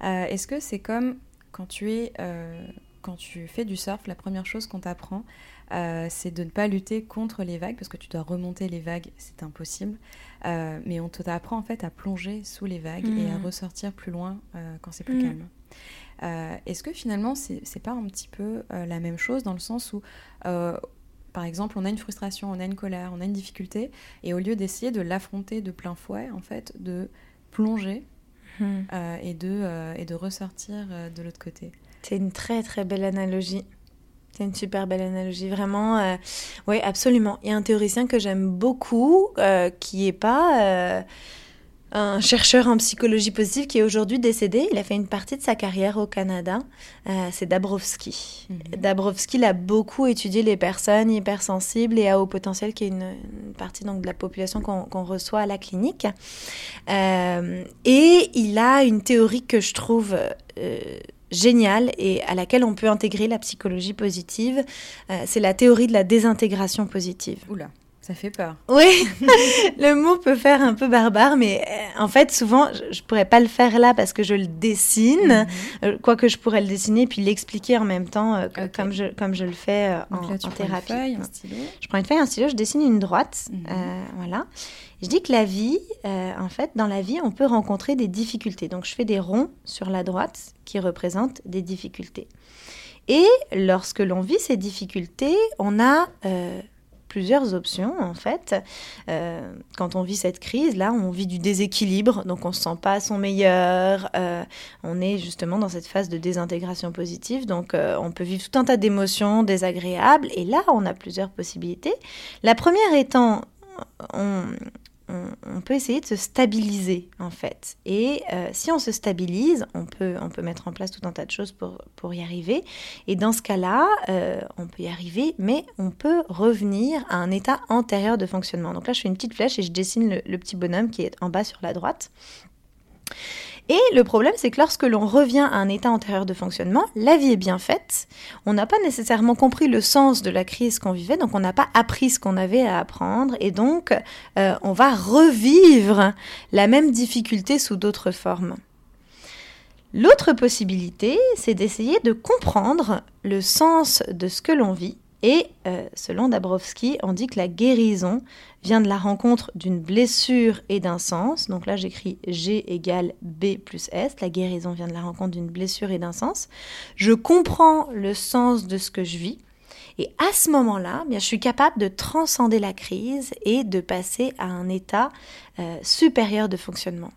Est-ce 0.00 0.46
que 0.46 0.60
c'est 0.60 0.78
comme 0.78 1.16
quand 1.56 1.66
tu 1.66 1.90
es 1.90 2.12
euh, 2.20 2.66
quand 3.06 3.14
tu 3.14 3.46
fais 3.46 3.64
du 3.64 3.76
surf, 3.76 4.08
la 4.08 4.16
première 4.16 4.44
chose 4.46 4.66
qu'on 4.66 4.80
t'apprend, 4.80 5.24
euh, 5.70 6.08
c'est 6.10 6.32
de 6.32 6.42
ne 6.42 6.50
pas 6.50 6.66
lutter 6.66 7.04
contre 7.04 7.44
les 7.44 7.56
vagues, 7.56 7.76
parce 7.76 7.88
que 7.88 7.96
tu 7.96 8.08
dois 8.08 8.22
remonter 8.22 8.68
les 8.68 8.80
vagues, 8.80 9.12
c'est 9.16 9.44
impossible. 9.44 9.96
Euh, 10.44 10.80
mais 10.84 10.98
on 10.98 11.08
t'apprend 11.08 11.56
en 11.56 11.62
fait 11.62 11.84
à 11.84 11.90
plonger 11.90 12.42
sous 12.42 12.66
les 12.66 12.80
vagues 12.80 13.06
et 13.06 13.30
à 13.30 13.38
mmh. 13.38 13.44
ressortir 13.44 13.92
plus 13.92 14.10
loin 14.10 14.40
quand 14.82 14.90
c'est 14.90 15.04
plus 15.04 15.22
mmh. 15.22 15.22
calme. 15.22 16.60
Est-ce 16.66 16.82
que 16.82 16.92
finalement, 16.92 17.36
c'est 17.36 17.82
pas 17.82 17.92
un 17.92 18.04
petit 18.06 18.28
peu 18.28 18.64
la 18.70 18.98
même 18.98 19.18
chose 19.18 19.44
dans 19.44 19.52
le 19.52 19.60
sens 19.60 19.92
où, 19.92 20.02
par 20.42 21.44
exemple, 21.44 21.78
on 21.78 21.84
a 21.84 21.90
une 21.90 21.98
frustration, 21.98 22.50
on 22.50 22.58
a 22.58 22.64
une 22.64 22.74
colère, 22.74 23.12
on 23.14 23.20
a 23.20 23.24
une 23.24 23.32
difficulté, 23.32 23.92
et 24.24 24.34
au 24.34 24.40
lieu 24.40 24.56
d'essayer 24.56 24.90
de 24.90 25.00
l'affronter 25.00 25.60
de 25.60 25.70
plein 25.70 25.94
fouet, 25.94 26.30
en 26.30 26.40
fait, 26.40 26.72
de 26.82 27.08
plonger. 27.52 28.02
Euh, 28.60 29.18
et, 29.22 29.34
de, 29.34 29.48
euh, 29.48 29.94
et 29.94 30.04
de 30.04 30.14
ressortir 30.14 30.86
euh, 30.90 31.10
de 31.10 31.22
l'autre 31.22 31.38
côté? 31.38 31.72
C'est 32.02 32.16
une 32.16 32.32
très 32.32 32.62
très 32.62 32.84
belle 32.84 33.04
analogie. 33.04 33.64
C'est 34.32 34.44
une 34.44 34.54
super 34.54 34.86
belle 34.86 35.00
analogie, 35.00 35.48
vraiment. 35.48 36.18
oui, 36.66 36.78
absolument. 36.82 37.38
Il 37.42 37.50
y 37.50 37.52
a 37.52 37.56
un 37.56 37.62
théoricien 37.62 38.06
que 38.06 38.18
j'aime 38.18 38.50
beaucoup, 38.50 39.30
qui 39.80 40.06
est 40.06 40.12
pas 40.12 41.04
un 41.92 42.20
chercheur 42.20 42.66
en 42.66 42.76
psychologie 42.76 43.30
positive 43.30 43.66
qui 43.66 43.78
est 43.78 43.82
aujourd'hui 43.82 44.18
décédé. 44.18 44.68
Il 44.72 44.78
a 44.78 44.82
fait 44.82 44.94
une 44.94 45.06
partie 45.06 45.36
de 45.36 45.42
sa 45.42 45.54
carrière 45.54 45.96
au 45.96 46.06
Canada. 46.06 46.58
Euh, 47.08 47.28
c'est 47.30 47.46
Dabrowski. 47.46 48.48
Mhm. 48.50 48.80
Dabrowski 48.80 49.42
a 49.44 49.52
beaucoup 49.52 50.06
étudié 50.06 50.42
les 50.42 50.56
personnes 50.56 51.10
hypersensibles 51.10 51.98
et 51.98 52.08
à 52.08 52.20
haut 52.20 52.26
potentiel, 52.26 52.74
qui 52.74 52.84
est 52.84 52.88
une, 52.88 53.14
partie 53.56 53.84
donc, 53.84 54.02
de 54.02 54.06
la 54.06 54.14
population 54.14 54.60
qu'on 54.60 55.04
reçoit 55.04 55.40
à 55.40 55.46
la 55.46 55.58
clinique. 55.58 56.06
Euh, 56.90 57.64
et 57.84 58.30
il 58.34 58.58
a 58.58 58.82
une 58.82 59.02
théorie 59.02 59.42
que 59.42 59.60
je 59.60 59.72
trouve 59.72 60.16
euh, 60.58 60.98
géniale 61.30 61.90
et 61.98 62.22
à 62.24 62.34
laquelle 62.34 62.64
on 62.64 62.74
peut 62.74 62.88
intégrer 62.88 63.28
la 63.28 63.38
psychologie 63.38 63.92
positive. 63.92 64.64
c'est 65.26 65.40
la 65.40 65.54
théorie 65.54 65.86
de 65.86 65.92
la 65.92 66.04
désintégration 66.04 66.86
positive. 66.86 67.38
Oula. 67.48 67.68
Ça 68.06 68.14
fait 68.14 68.30
peur. 68.30 68.54
Oui, 68.68 69.08
le 69.80 69.94
mot 69.94 70.16
peut 70.16 70.36
faire 70.36 70.62
un 70.62 70.74
peu 70.74 70.86
barbare, 70.86 71.36
mais 71.36 71.64
euh, 71.66 72.04
en 72.04 72.06
fait, 72.06 72.30
souvent, 72.30 72.68
je, 72.72 73.00
ne 73.00 73.04
pourrais 73.04 73.24
pas 73.24 73.40
le 73.40 73.48
faire 73.48 73.80
là 73.80 73.94
parce 73.94 74.12
que 74.12 74.22
je 74.22 74.34
le 74.34 74.46
dessine, 74.46 75.26
mhm. 75.26 75.46
euh, 75.82 75.98
quoique 76.00 76.28
je 76.28 76.38
pourrais 76.38 76.60
le 76.60 76.68
dessiner 76.68 77.08
puis 77.08 77.20
l'expliquer 77.20 77.78
en 77.78 77.84
même 77.84 78.08
temps, 78.08 78.36
euh, 78.36 78.46
comme, 78.72 78.92
je, 78.92 79.06
comme 79.06 79.34
je 79.34 79.44
le 79.44 79.50
fais 79.50 79.92
en, 80.12 80.20
là, 80.28 80.38
tu 80.38 80.48
thérapie. 80.50 80.92
Une 80.92 80.98
feuille, 80.98 81.16
un 81.16 81.24
stylo. 81.24 81.56
Je 81.80 81.88
prends 81.88 81.98
une 81.98 82.04
feuille, 82.04 82.18
un 82.18 82.26
stylo, 82.26 82.48
je 82.48 82.54
dessine 82.54 82.82
une 82.82 83.00
droite, 83.00 83.48
mhm. 83.50 83.64
voilà. 84.18 84.46
Je 85.02 85.08
dis 85.08 85.22
que 85.22 85.32
la 85.32 85.44
vie, 85.44 85.78
en 86.04 86.48
fait, 86.48 86.70
dans 86.74 86.86
la 86.86 87.02
vie, 87.02 87.18
on 87.22 87.30
peut 87.30 87.46
rencontrer 87.46 87.96
des 87.96 88.08
difficultés. 88.08 88.68
Donc, 88.68 88.86
je 88.86 88.94
fais 88.94 89.04
des 89.04 89.20
ronds 89.20 89.50
sur 89.64 89.90
la 89.90 90.02
droite 90.02 90.54
qui 90.64 90.80
représentent 90.80 91.42
des 91.44 91.60
difficultés. 91.62 92.28
Et 93.08 93.26
lorsque 93.52 94.00
l'on 94.00 94.20
vit 94.20 94.38
ces 94.38 94.56
difficultés, 94.56 95.36
on 95.58 95.78
a 95.80 96.08
plusieurs 97.16 97.54
options 97.54 97.98
en 97.98 98.12
fait. 98.12 98.54
Euh, 99.08 99.54
quand 99.78 99.96
on 99.96 100.02
vit 100.02 100.16
cette 100.16 100.38
crise, 100.38 100.76
là, 100.76 100.92
on 100.92 101.10
vit 101.10 101.26
du 101.26 101.38
déséquilibre, 101.38 102.26
donc 102.26 102.44
on 102.44 102.52
se 102.52 102.60
sent 102.60 102.76
pas 102.80 102.92
à 102.92 103.00
son 103.00 103.16
meilleur. 103.16 104.10
Euh, 104.16 104.44
on 104.82 105.00
est 105.00 105.16
justement 105.16 105.58
dans 105.58 105.70
cette 105.70 105.86
phase 105.86 106.10
de 106.10 106.18
désintégration 106.18 106.92
positive, 106.92 107.46
donc 107.46 107.72
euh, 107.72 107.96
on 107.98 108.12
peut 108.12 108.24
vivre 108.24 108.42
tout 108.46 108.58
un 108.58 108.64
tas 108.64 108.76
d'émotions 108.76 109.44
désagréables. 109.44 110.28
Et 110.34 110.44
là, 110.44 110.62
on 110.68 110.84
a 110.84 110.92
plusieurs 110.92 111.30
possibilités. 111.30 111.94
La 112.42 112.54
première 112.54 112.92
étant, 112.94 113.40
on, 114.12 114.42
on, 115.08 115.60
peut 115.60 115.74
essayer 115.74 116.00
de 116.00 116.06
se 116.06 116.16
stabiliser 116.16 117.08
en 117.18 117.30
fait. 117.30 117.76
Et 117.84 118.22
euh, 118.32 118.48
si 118.52 118.70
on 118.72 118.78
se 118.78 118.92
stabilise, 118.92 119.66
on 119.74 119.84
peut, 119.84 120.16
on 120.20 120.28
peut 120.28 120.42
mettre 120.42 120.68
en 120.68 120.72
place 120.72 120.90
tout 120.90 121.06
un 121.06 121.12
tas 121.12 121.24
de 121.24 121.30
choses 121.30 121.52
pour, 121.52 121.78
pour 121.94 122.12
y 122.14 122.22
arriver. 122.22 122.64
Et 123.06 123.16
dans 123.16 123.32
ce 123.32 123.42
cas-là, 123.42 123.88
euh, 124.08 124.40
on 124.56 124.66
peut 124.66 124.82
y 124.82 124.88
arriver, 124.88 125.34
mais 125.38 125.64
on 125.78 125.90
peut 125.90 126.22
revenir 126.28 127.04
à 127.08 127.16
un 127.16 127.30
état 127.30 127.60
antérieur 127.68 128.18
de 128.18 128.26
fonctionnement. 128.26 128.72
Donc 128.72 128.86
là, 128.86 128.92
je 128.92 129.00
fais 129.00 129.08
une 129.08 129.14
petite 129.14 129.34
flèche 129.34 129.58
et 129.58 129.62
je 129.62 129.72
dessine 129.72 130.20
le 130.24 130.38
petit 130.38 130.56
bonhomme 130.56 130.90
qui 130.90 131.02
est 131.02 131.14
en 131.20 131.30
bas 131.30 131.44
sur 131.44 131.58
la 131.62 131.72
droite. 131.72 132.10
Et 133.68 133.80
le 133.94 134.04
problème, 134.04 134.34
c'est 134.36 134.52
que 134.52 134.60
lorsque 134.60 134.84
l'on 134.84 135.06
revient 135.06 135.48
à 135.50 135.56
un 135.56 135.68
état 135.68 135.90
antérieur 135.90 136.24
de 136.24 136.34
fonctionnement, 136.34 136.84
la 136.94 137.16
vie 137.16 137.32
est 137.32 137.36
bien 137.36 137.58
faite. 137.58 138.06
On 138.46 138.52
n'a 138.52 138.66
pas 138.66 138.78
nécessairement 138.84 139.34
compris 139.34 139.66
le 139.66 139.80
sens 139.80 140.22
de 140.22 140.30
la 140.30 140.44
crise 140.44 140.78
qu'on 140.78 140.92
vivait, 140.92 141.16
donc 141.16 141.30
on 141.34 141.40
n'a 141.40 141.52
pas 141.52 141.68
appris 141.74 142.10
ce 142.10 142.20
qu'on 142.20 142.36
avait 142.36 142.64
à 142.64 142.78
apprendre, 142.78 143.36
et 143.40 143.50
donc 143.50 143.92
euh, 144.38 144.54
on 144.62 144.72
va 144.72 144.94
revivre 144.94 146.12
la 146.52 146.68
même 146.68 146.92
difficulté 146.92 147.58
sous 147.58 147.74
d'autres 147.74 148.12
formes. 148.12 148.54
L'autre 149.92 150.32
possibilité, 150.32 151.18
c'est 151.36 151.54
d'essayer 151.54 151.98
de 152.04 152.12
comprendre 152.12 153.02
le 153.24 153.40
sens 153.40 154.02
de 154.08 154.28
ce 154.28 154.42
que 154.42 154.52
l'on 154.52 154.72
vit 154.72 154.98
et 155.22 155.46
euh, 155.66 155.88
selon 155.94 156.28
Dabrowski, 156.28 156.98
on 157.02 157.12
dit 157.12 157.26
que 157.26 157.38
la 157.38 157.48
guérison 157.48 158.22
vient 158.62 158.80
de 158.80 158.88
la 158.88 158.98
rencontre 158.98 159.50
d'une 159.54 159.80
blessure 159.80 160.60
et 160.68 160.80
d'un 160.80 160.98
sens. 160.98 161.48
Donc 161.48 161.66
là, 161.66 161.76
j'écris 161.76 162.18
G 162.26 162.72
égale 162.72 163.14
B 163.22 163.56
plus 163.56 163.88
S. 163.92 164.16
La 164.20 164.28
guérison 164.28 164.72
vient 164.72 164.88
de 164.88 164.92
la 164.92 165.02
rencontre 165.02 165.30
d'une 165.32 165.48
blessure 165.48 165.90
et 165.90 165.98
d'un 165.98 166.12
sens. 166.12 166.48
Je 166.96 167.12
comprends 167.12 167.88
le 167.92 168.14
sens 168.14 168.66
de 168.66 168.78
ce 168.78 168.90
que 168.90 169.04
je 169.04 169.16
vis. 169.18 169.38
Et 169.98 170.10
à 170.18 170.32
ce 170.34 170.50
moment-là, 170.50 171.04
bien, 171.08 171.18
je 171.18 171.24
suis 171.24 171.40
capable 171.40 171.78
de 171.78 171.88
transcender 171.88 172.58
la 172.58 172.74
crise 172.74 173.32
et 173.46 173.64
de 173.64 173.80
passer 173.80 174.34
à 174.36 174.44
un 174.44 174.68
état 174.68 175.10
euh, 175.58 175.78
supérieur 175.82 176.50
de 176.50 176.58
fonctionnement. 176.58 177.12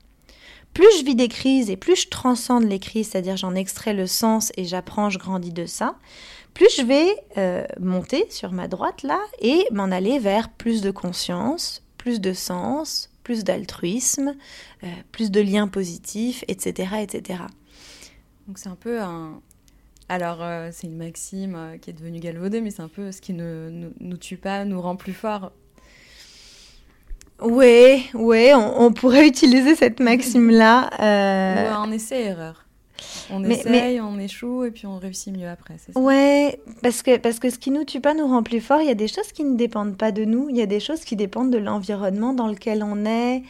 Plus 0.73 0.87
je 0.99 1.03
vis 1.03 1.15
des 1.15 1.27
crises 1.27 1.69
et 1.69 1.77
plus 1.77 1.95
je 1.95 2.07
transcende 2.09 2.63
les 2.63 2.79
crises, 2.79 3.09
c'est-à-dire 3.09 3.35
j'en 3.35 3.55
extrais 3.55 3.93
le 3.93 4.07
sens 4.07 4.51
et 4.55 4.65
j'apprends, 4.65 5.09
je 5.09 5.17
grandis 5.17 5.51
de 5.51 5.65
ça, 5.65 5.95
plus 6.59 6.75
je 6.75 6.81
vais 6.81 7.15
euh, 7.37 7.63
monter 7.79 8.25
sur 8.29 8.51
ma 8.51 8.67
droite 8.67 9.03
là 9.03 9.17
et 9.39 9.65
m'en 9.71 9.85
aller 9.85 10.19
vers 10.19 10.49
plus 10.49 10.81
de 10.81 10.91
conscience, 10.91 11.85
plus 11.97 12.19
de 12.19 12.33
sens, 12.33 13.09
plus 13.23 13.45
d'altruisme, 13.45 14.35
euh, 14.83 14.87
plus 15.13 15.31
de 15.31 15.39
liens 15.39 15.69
positifs, 15.69 16.43
etc., 16.49 16.95
etc. 16.99 17.43
Donc 18.45 18.57
c'est 18.57 18.67
un 18.67 18.75
peu 18.75 18.99
un, 18.99 19.39
alors, 20.09 20.39
euh, 20.41 20.67
c'est 20.73 20.87
une 20.87 20.97
maxime 20.97 21.77
qui 21.81 21.91
est 21.91 21.93
devenue 21.93 22.19
galvaudée, 22.19 22.59
mais 22.59 22.71
c'est 22.71 22.81
un 22.81 22.89
peu 22.89 23.13
ce 23.13 23.21
qui 23.21 23.31
ne 23.31 23.91
nous, 24.01 24.17
tue 24.17 24.35
pas, 24.35 24.65
nous 24.65 24.81
rend 24.81 24.97
plus 24.97 25.13
forts. 25.13 25.53
Oui, 27.41 28.09
oui, 28.13 28.51
on, 28.53 28.91
pourrait 28.91 29.27
utiliser 29.29 29.75
cette 29.77 30.01
maxime-là. 30.01 30.89
Ou 30.99 31.73
un 31.73 31.91
essai-erreur. 31.93 32.65
On 33.31 33.43
essaye, 33.43 34.01
on 34.01 34.17
échoue 34.19 34.65
et 34.65 34.71
puis 34.71 34.87
on 34.87 34.97
réussit 34.97 35.35
mieux 35.35 35.47
après. 35.47 35.75
Ça? 35.77 35.99
Ouais, 35.99 36.59
parce 36.81 37.01
que, 37.01 37.17
parce 37.17 37.39
que 37.39 37.49
ce 37.49 37.57
qui 37.57 37.71
nous 37.71 37.83
tue 37.83 38.01
pas 38.01 38.13
nous 38.13 38.27
rend 38.27 38.43
plus 38.43 38.61
fort. 38.61 38.81
Il 38.81 38.87
y 38.87 38.91
a 38.91 38.95
des 38.95 39.07
choses 39.07 39.31
qui 39.31 39.43
ne 39.43 39.55
dépendent 39.55 39.97
pas 39.97 40.11
de 40.11 40.25
nous. 40.25 40.49
Il 40.49 40.57
y 40.57 40.61
a 40.61 40.65
des 40.65 40.79
choses 40.79 41.01
qui 41.01 41.15
dépendent 41.15 41.51
de 41.51 41.57
l'environnement 41.57 42.33
dans 42.33 42.47
lequel 42.47 42.83
on 42.83 43.05
est, 43.05 43.43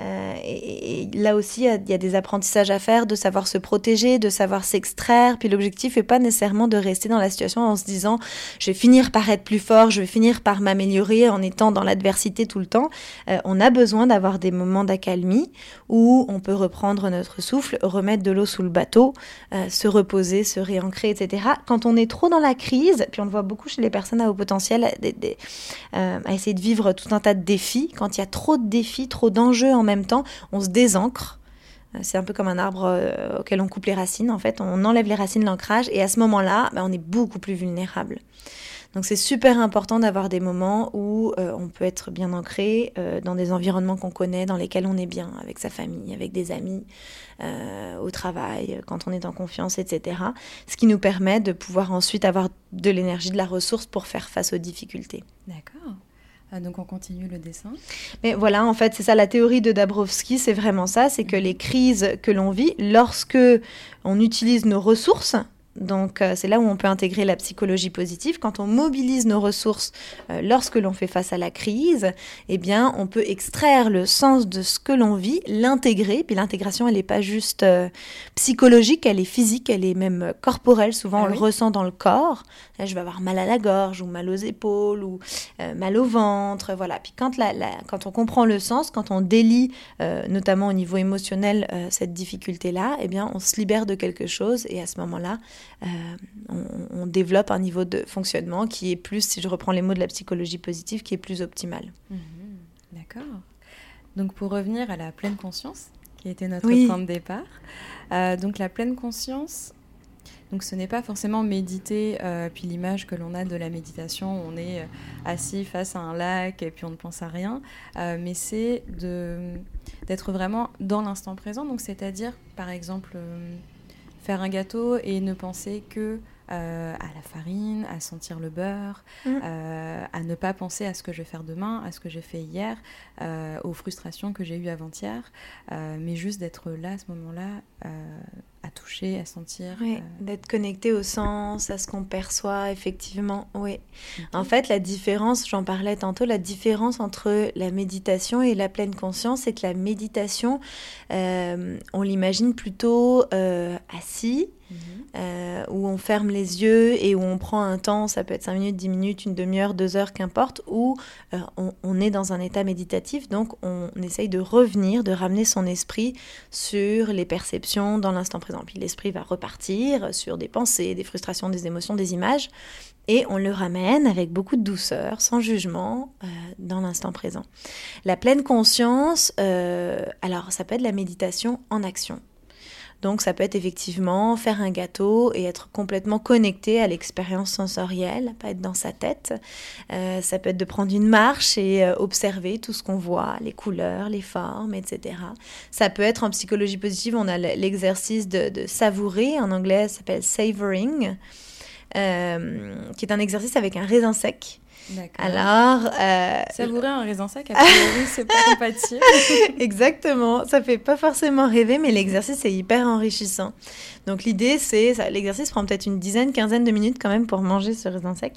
euh, 0.00 0.34
et, 0.44 1.08
là 1.14 1.36
aussi, 1.36 1.62
il 1.64 1.88
y, 1.88 1.94
a 1.94 1.98
des 1.98 2.14
apprentissages 2.14 2.70
à 2.70 2.78
faire, 2.78 3.06
de 3.06 3.14
savoir 3.14 3.46
se 3.46 3.58
protéger, 3.58 4.18
de 4.18 4.28
savoir 4.28 4.64
s'extraire. 4.64 5.38
Puis 5.38 5.48
l'objectif 5.48 5.96
n'est 5.96 6.02
pas 6.02 6.18
nécessairement 6.18 6.66
de 6.66 6.76
rester 6.76 7.08
dans 7.08 7.18
la 7.18 7.30
situation 7.30 7.62
en 7.62 7.76
se 7.76 7.84
disant 7.84 8.18
je 8.58 8.70
vais 8.70 8.74
finir 8.74 9.12
par 9.12 9.28
être 9.30 9.44
plus 9.44 9.58
fort, 9.58 9.90
je 9.90 10.00
vais 10.00 10.06
finir 10.06 10.40
par 10.40 10.60
m'améliorer 10.60 11.28
en 11.28 11.40
étant 11.42 11.70
dans 11.70 11.84
l'adversité 11.84 12.46
tout 12.46 12.58
le 12.58 12.66
temps. 12.66 12.90
Euh, 13.28 13.38
on 13.44 13.60
a 13.60 13.70
besoin 13.70 14.06
d'avoir 14.06 14.38
des 14.38 14.50
moments 14.50 14.84
d'accalmie 14.84 15.52
où 15.88 16.26
on 16.28 16.40
peut 16.40 16.54
reprendre 16.54 17.08
notre 17.10 17.40
souffle, 17.40 17.78
remettre 17.82 18.22
de 18.22 18.32
l'eau 18.32 18.46
sous 18.46 18.62
le 18.62 18.70
bateau, 18.70 19.14
euh, 19.54 19.68
se 19.68 19.86
reposer, 19.86 20.42
se 20.42 20.58
réancrer, 20.58 21.10
etc. 21.10 21.42
Quand 21.66 21.86
on 21.86 21.96
est 21.96 22.10
trop 22.10 22.28
dans 22.28 22.40
la 22.40 22.54
crise, 22.54 23.06
puis 23.12 23.20
on 23.20 23.24
le 23.24 23.30
voit 23.30 23.42
beaucoup 23.42 23.68
chez 23.68 23.82
les 23.82 23.90
personnes 23.90 24.20
à 24.20 24.28
haut 24.30 24.34
potentiel, 24.34 24.84
à 25.92 26.34
essayer 26.34 26.54
de 26.54 26.60
vivre 26.60 26.92
tout 26.92 27.14
un 27.14 27.20
tas 27.20 27.34
de 27.34 27.42
défis, 27.42 27.92
quand 27.96 28.16
il 28.16 28.20
y 28.20 28.24
a 28.24 28.26
trop 28.26 28.56
de 28.56 28.66
défis, 28.66 29.08
trop 29.08 29.30
d'enjeux 29.30 29.72
en 29.72 29.83
même 29.84 30.04
temps, 30.04 30.24
on 30.52 30.60
se 30.60 30.68
désancre. 30.68 31.38
Euh, 31.94 31.98
c'est 32.02 32.18
un 32.18 32.24
peu 32.24 32.32
comme 32.32 32.48
un 32.48 32.58
arbre 32.58 32.84
euh, 32.84 33.38
auquel 33.40 33.60
on 33.60 33.68
coupe 33.68 33.86
les 33.86 33.94
racines. 33.94 34.30
En 34.30 34.38
fait, 34.38 34.60
on 34.60 34.84
enlève 34.84 35.06
les 35.06 35.14
racines 35.14 35.44
l'ancrage 35.44 35.88
et 35.92 36.02
à 36.02 36.08
ce 36.08 36.18
moment-là, 36.20 36.70
ben, 36.74 36.82
on 36.84 36.92
est 36.92 36.98
beaucoup 36.98 37.38
plus 37.38 37.54
vulnérable. 37.54 38.18
Donc 38.94 39.04
c'est 39.04 39.16
super 39.16 39.58
important 39.58 39.98
d'avoir 39.98 40.28
des 40.28 40.38
moments 40.38 40.90
où 40.92 41.32
euh, 41.36 41.52
on 41.58 41.68
peut 41.68 41.84
être 41.84 42.12
bien 42.12 42.32
ancré 42.32 42.92
dans 43.24 43.34
des 43.34 43.50
environnements 43.50 43.96
qu'on 43.96 44.12
connaît, 44.12 44.46
dans 44.46 44.56
lesquels 44.56 44.86
on 44.86 44.96
est 44.96 45.06
bien, 45.06 45.32
avec 45.42 45.58
sa 45.58 45.68
famille, 45.68 46.14
avec 46.14 46.30
des 46.30 46.52
amis, 46.52 46.86
au 47.42 48.10
travail, 48.12 48.80
quand 48.86 49.08
on 49.08 49.10
est 49.10 49.24
en 49.24 49.32
confiance, 49.32 49.78
etc. 49.80 50.18
Ce 50.68 50.76
qui 50.76 50.86
nous 50.86 51.00
permet 51.00 51.40
de 51.40 51.50
pouvoir 51.50 51.92
ensuite 51.92 52.24
avoir 52.24 52.50
de 52.70 52.90
l'énergie, 52.90 53.32
de 53.32 53.36
la 53.36 53.46
ressource 53.46 53.86
pour 53.86 54.06
faire 54.06 54.28
face 54.28 54.52
aux 54.52 54.58
difficultés. 54.58 55.24
D'accord. 55.48 55.83
Ah, 56.56 56.60
donc 56.60 56.78
on 56.78 56.84
continue 56.84 57.26
le 57.26 57.38
dessin. 57.38 57.72
Mais 58.22 58.34
voilà, 58.34 58.64
en 58.64 58.74
fait, 58.74 58.94
c'est 58.94 59.02
ça 59.02 59.16
la 59.16 59.26
théorie 59.26 59.60
de 59.60 59.72
Dabrowski, 59.72 60.38
c'est 60.38 60.52
vraiment 60.52 60.86
ça, 60.86 61.08
c'est 61.08 61.24
que 61.24 61.34
les 61.34 61.56
crises 61.56 62.10
que 62.22 62.30
l'on 62.30 62.52
vit, 62.52 62.74
lorsque 62.78 63.36
on 64.04 64.20
utilise 64.20 64.64
nos 64.64 64.80
ressources, 64.80 65.34
donc 65.76 66.22
euh, 66.22 66.34
c'est 66.36 66.48
là 66.48 66.60
où 66.60 66.64
on 66.64 66.76
peut 66.76 66.86
intégrer 66.86 67.24
la 67.24 67.36
psychologie 67.36 67.90
positive. 67.90 68.38
Quand 68.38 68.60
on 68.60 68.66
mobilise 68.66 69.26
nos 69.26 69.40
ressources 69.40 69.92
euh, 70.30 70.40
lorsque 70.40 70.76
l'on 70.76 70.92
fait 70.92 71.06
face 71.06 71.32
à 71.32 71.38
la 71.38 71.50
crise, 71.50 72.12
eh 72.48 72.58
bien 72.58 72.94
on 72.96 73.06
peut 73.06 73.24
extraire 73.26 73.90
le 73.90 74.06
sens 74.06 74.46
de 74.46 74.62
ce 74.62 74.78
que 74.78 74.92
l'on 74.92 75.16
vit, 75.16 75.40
l'intégrer. 75.46 76.22
Puis 76.24 76.36
l'intégration, 76.36 76.86
elle 76.86 76.94
n'est 76.94 77.02
pas 77.02 77.20
juste 77.20 77.64
euh, 77.64 77.88
psychologique, 78.36 79.04
elle 79.06 79.18
est 79.18 79.24
physique, 79.24 79.68
elle 79.68 79.84
est 79.84 79.94
même 79.94 80.32
corporelle. 80.40 80.94
Souvent 80.94 81.22
on 81.22 81.26
ah 81.26 81.30
le 81.30 81.36
ressent 81.36 81.70
dans 81.70 81.82
le 81.82 81.90
corps. 81.90 82.44
Là, 82.78 82.86
je 82.86 82.94
vais 82.94 83.00
avoir 83.00 83.20
mal 83.20 83.38
à 83.38 83.46
la 83.46 83.58
gorge 83.58 84.00
ou 84.00 84.06
mal 84.06 84.28
aux 84.28 84.34
épaules 84.34 85.04
ou 85.04 85.18
mal 85.76 85.96
au 85.96 86.04
ventre. 86.04 86.74
Voilà. 86.74 86.98
Puis 86.98 87.12
quand, 87.16 87.36
la, 87.36 87.52
quand 87.86 88.06
on 88.06 88.10
comprend 88.10 88.44
le 88.44 88.58
sens, 88.58 88.90
quand 88.90 89.10
on 89.10 89.20
délie 89.20 89.70
notamment 90.28 90.68
au 90.68 90.72
niveau 90.72 90.96
émotionnel 90.96 91.68
cette 91.90 92.12
difficulté-là, 92.12 92.96
eh 93.00 93.06
bien 93.06 93.30
on 93.32 93.38
se 93.38 93.56
libère 93.56 93.86
de 93.86 93.94
quelque 93.94 94.26
chose 94.26 94.66
et 94.68 94.82
à 94.82 94.86
ce 94.86 94.98
moment-là, 95.00 95.38
euh, 95.82 96.86
on, 96.90 97.06
développe 97.06 97.50
un 97.50 97.58
niveau 97.58 97.84
de 97.84 98.04
fonctionnement 98.06 98.66
qui 98.66 98.90
est 98.90 98.96
plus, 98.96 99.26
si 99.26 99.40
je 99.40 99.48
reprends 99.48 99.72
les 99.72 99.82
mots 99.82 99.94
de 99.94 100.00
la 100.00 100.06
psychologie 100.06 100.58
positive, 100.58 101.02
qui 101.02 101.14
est 101.14 101.18
plus 101.18 101.42
optimal. 101.42 101.92
Mhm. 102.10 102.18
D'accord. 102.92 103.40
Donc 104.16 104.34
pour 104.34 104.50
revenir 104.50 104.90
à 104.90 104.96
la 104.96 105.12
pleine 105.12 105.36
conscience, 105.36 105.90
qui 106.16 106.28
était 106.28 106.48
notre 106.48 106.68
point 106.86 106.98
de 106.98 107.06
départ, 107.06 107.44
euh, 108.12 108.36
donc 108.36 108.58
la 108.58 108.68
pleine 108.68 108.94
conscience, 108.94 109.72
donc 110.52 110.62
ce 110.62 110.74
n'est 110.74 110.86
pas 110.86 111.02
forcément 111.02 111.42
méditer, 111.42 112.18
euh, 112.22 112.48
puis 112.52 112.66
l'image 112.66 113.06
que 113.06 113.14
l'on 113.16 113.34
a 113.34 113.44
de 113.44 113.56
la 113.56 113.68
méditation, 113.68 114.42
on 114.46 114.56
est 114.56 114.86
assis 115.24 115.64
face 115.64 115.96
à 115.96 115.98
un 115.98 116.14
lac 116.14 116.62
et 116.62 116.70
puis 116.70 116.84
on 116.84 116.90
ne 116.90 116.96
pense 116.96 117.22
à 117.22 117.28
rien, 117.28 117.60
mais 117.96 118.34
c'est 118.34 118.84
d'être 120.06 120.32
vraiment 120.32 120.70
dans 120.80 121.02
l'instant 121.02 121.34
présent, 121.34 121.64
donc 121.64 121.80
c'est-à-dire 121.80 122.32
par 122.56 122.70
exemple 122.70 123.18
faire 124.24 124.40
un 124.40 124.48
gâteau 124.48 124.96
et 125.02 125.20
ne 125.20 125.34
penser 125.34 125.84
que 125.88 126.18
euh, 126.50 126.94
à 126.94 127.14
la 127.14 127.22
farine, 127.22 127.86
à 127.90 128.00
sentir 128.00 128.38
le 128.38 128.50
beurre, 128.50 129.04
mm. 129.24 129.30
euh, 129.42 130.04
à 130.12 130.20
ne 130.20 130.34
pas 130.34 130.52
penser 130.52 130.84
à 130.84 130.92
ce 130.92 131.02
que 131.02 131.12
je 131.12 131.18
vais 131.18 131.24
faire 131.24 131.44
demain, 131.44 131.82
à 131.84 131.92
ce 131.92 132.00
que 132.00 132.08
j'ai 132.08 132.20
fait 132.20 132.42
hier, 132.42 132.76
euh, 133.22 133.58
aux 133.64 133.72
frustrations 133.72 134.32
que 134.32 134.44
j'ai 134.44 134.56
eues 134.56 134.68
avant-hier, 134.68 135.22
mais 135.70 136.16
juste 136.16 136.40
d'être 136.40 136.70
là 136.70 136.92
à 136.92 136.98
ce 136.98 137.04
moment-là, 137.08 137.62
à 138.64 138.70
toucher, 138.70 139.20
à 139.20 139.24
sentir. 139.24 139.76
d'être 140.20 140.46
connecté 140.46 140.92
au 140.92 141.02
sens, 141.02 141.70
à 141.70 141.78
ce 141.78 141.86
qu'on 141.86 142.04
perçoit, 142.04 142.70
effectivement. 142.70 143.48
Oui. 143.54 143.78
En 144.32 144.44
fait, 144.44 144.68
la 144.68 144.78
différence, 144.78 145.48
j'en 145.48 145.64
parlais 145.64 145.96
tantôt, 145.96 146.24
la 146.24 146.38
différence 146.38 147.00
entre 147.00 147.50
la 147.54 147.70
méditation 147.70 148.42
et 148.42 148.54
la 148.54 148.68
pleine 148.68 148.94
conscience, 148.94 149.42
c'est 149.42 149.52
que 149.52 149.66
la 149.66 149.74
méditation, 149.74 150.60
on 151.10 152.02
l'imagine 152.02 152.54
plutôt 152.54 153.24
assis 153.30 154.48
Mhm. 154.70 154.76
Euh, 155.16 155.64
où 155.68 155.86
on 155.86 155.98
ferme 155.98 156.28
les 156.28 156.62
yeux 156.62 157.02
et 157.02 157.14
où 157.14 157.22
on 157.22 157.38
prend 157.38 157.62
un 157.62 157.78
temps, 157.78 158.08
ça 158.08 158.24
peut 158.24 158.34
être 158.34 158.42
5 158.42 158.54
minutes, 158.54 158.76
10 158.76 158.88
minutes, 158.88 159.24
une 159.24 159.34
demi-heure, 159.34 159.74
deux 159.74 159.96
heures, 159.96 160.12
qu'importe, 160.12 160.62
où 160.66 160.96
euh, 161.34 161.38
on, 161.82 162.00
est 162.00 162.10
dans 162.10 162.32
un 162.32 162.40
état 162.40 162.64
méditatif, 162.64 163.28
donc 163.28 163.52
on, 163.62 163.90
essaye 164.02 164.28
de 164.28 164.40
revenir, 164.40 165.04
de 165.04 165.12
ramener 165.12 165.44
son 165.44 165.66
esprit 165.66 166.14
sur 166.50 167.08
les 167.08 167.24
perceptions 167.24 167.98
dans 167.98 168.12
l'instant 168.12 168.40
présent. 168.40 168.53
L'esprit 168.74 169.10
va 169.10 169.22
repartir 169.22 170.14
sur 170.14 170.38
des 170.38 170.48
pensées, 170.48 170.94
des 170.94 171.04
frustrations, 171.04 171.48
des 171.48 171.66
émotions, 171.66 171.94
des 171.94 172.12
images, 172.12 172.50
et 173.08 173.26
on 173.28 173.36
le 173.36 173.50
ramène 173.50 174.06
avec 174.06 174.32
beaucoup 174.32 174.56
de 174.56 174.62
douceur, 174.62 175.20
sans 175.20 175.40
jugement, 175.40 176.14
euh, 176.22 176.26
dans 176.58 176.80
l'instant 176.80 177.12
présent. 177.12 177.44
La 178.04 178.16
pleine 178.16 178.42
conscience, 178.42 179.32
alors 179.36 180.52
ça 180.52 180.64
peut 180.64 180.74
être 180.74 180.82
la 180.82 180.92
méditation 180.92 181.60
en 181.70 181.82
action. 181.82 182.20
Donc 183.04 183.20
ça 183.20 183.34
peut 183.34 183.44
être 183.44 183.54
effectivement 183.54 184.34
faire 184.34 184.62
un 184.62 184.70
gâteau 184.70 185.30
et 185.34 185.44
être 185.44 185.68
complètement 185.72 186.18
connecté 186.18 186.80
à 186.80 186.86
l'expérience 186.86 187.52
sensorielle, 187.52 188.34
pas 188.38 188.48
être 188.48 188.62
dans 188.62 188.72
sa 188.72 188.92
tête. 188.92 189.34
Euh, 189.92 190.22
ça 190.22 190.38
peut 190.38 190.48
être 190.48 190.56
de 190.56 190.64
prendre 190.64 190.90
une 190.90 191.06
marche 191.06 191.58
et 191.58 191.84
euh, 191.84 191.94
observer 191.96 192.58
tout 192.58 192.72
ce 192.72 192.82
qu'on 192.82 192.96
voit, 192.96 193.36
les 193.42 193.52
couleurs, 193.52 194.08
les 194.08 194.22
formes, 194.22 194.72
etc. 194.72 195.16
Ça 195.70 195.90
peut 195.90 196.00
être 196.00 196.24
en 196.24 196.30
psychologie 196.30 196.78
positive, 196.78 197.14
on 197.14 197.28
a 197.28 197.36
l'exercice 197.36 198.26
de, 198.26 198.64
savourer, 198.66 199.38
en 199.38 199.50
anglais 199.50 199.88
ça 199.88 199.98
s'appelle 199.98 200.22
savoring, 200.22 201.16
euh, 201.98 202.74
qui 202.96 203.04
est 203.04 203.12
un 203.12 203.20
exercice 203.20 203.56
avec 203.56 203.76
un 203.76 203.84
raisin 203.84 204.14
sec. 204.14 204.62
Alors. 205.18 205.90
Euh, 205.98 206.42
Savourer 206.52 206.88
un 206.88 207.02
raisin 207.02 207.28
sec, 207.28 207.50
c'est 208.14 208.24
pas 208.24 208.34
compatible. 208.50 209.00
Exactement. 209.58 210.44
Ça 210.46 210.62
fait 210.62 210.78
pas 210.78 210.96
forcément 210.96 211.48
rêver, 211.48 211.78
mais 211.78 211.90
l'exercice 211.90 212.44
est 212.44 212.52
hyper 212.52 212.86
enrichissant. 212.86 213.52
Donc 214.06 214.24
l'idée, 214.24 214.58
c'est. 214.58 214.94
L'exercice 215.10 215.50
prend 215.50 215.64
peut-être 215.64 215.86
une 215.86 215.98
dizaine, 215.98 216.32
quinzaine 216.32 216.64
de 216.64 216.70
minutes 216.70 216.98
quand 217.00 217.08
même 217.08 217.26
pour 217.26 217.40
manger 217.40 217.74
ce 217.74 217.88
raisin 217.88 218.14
sec. 218.14 218.34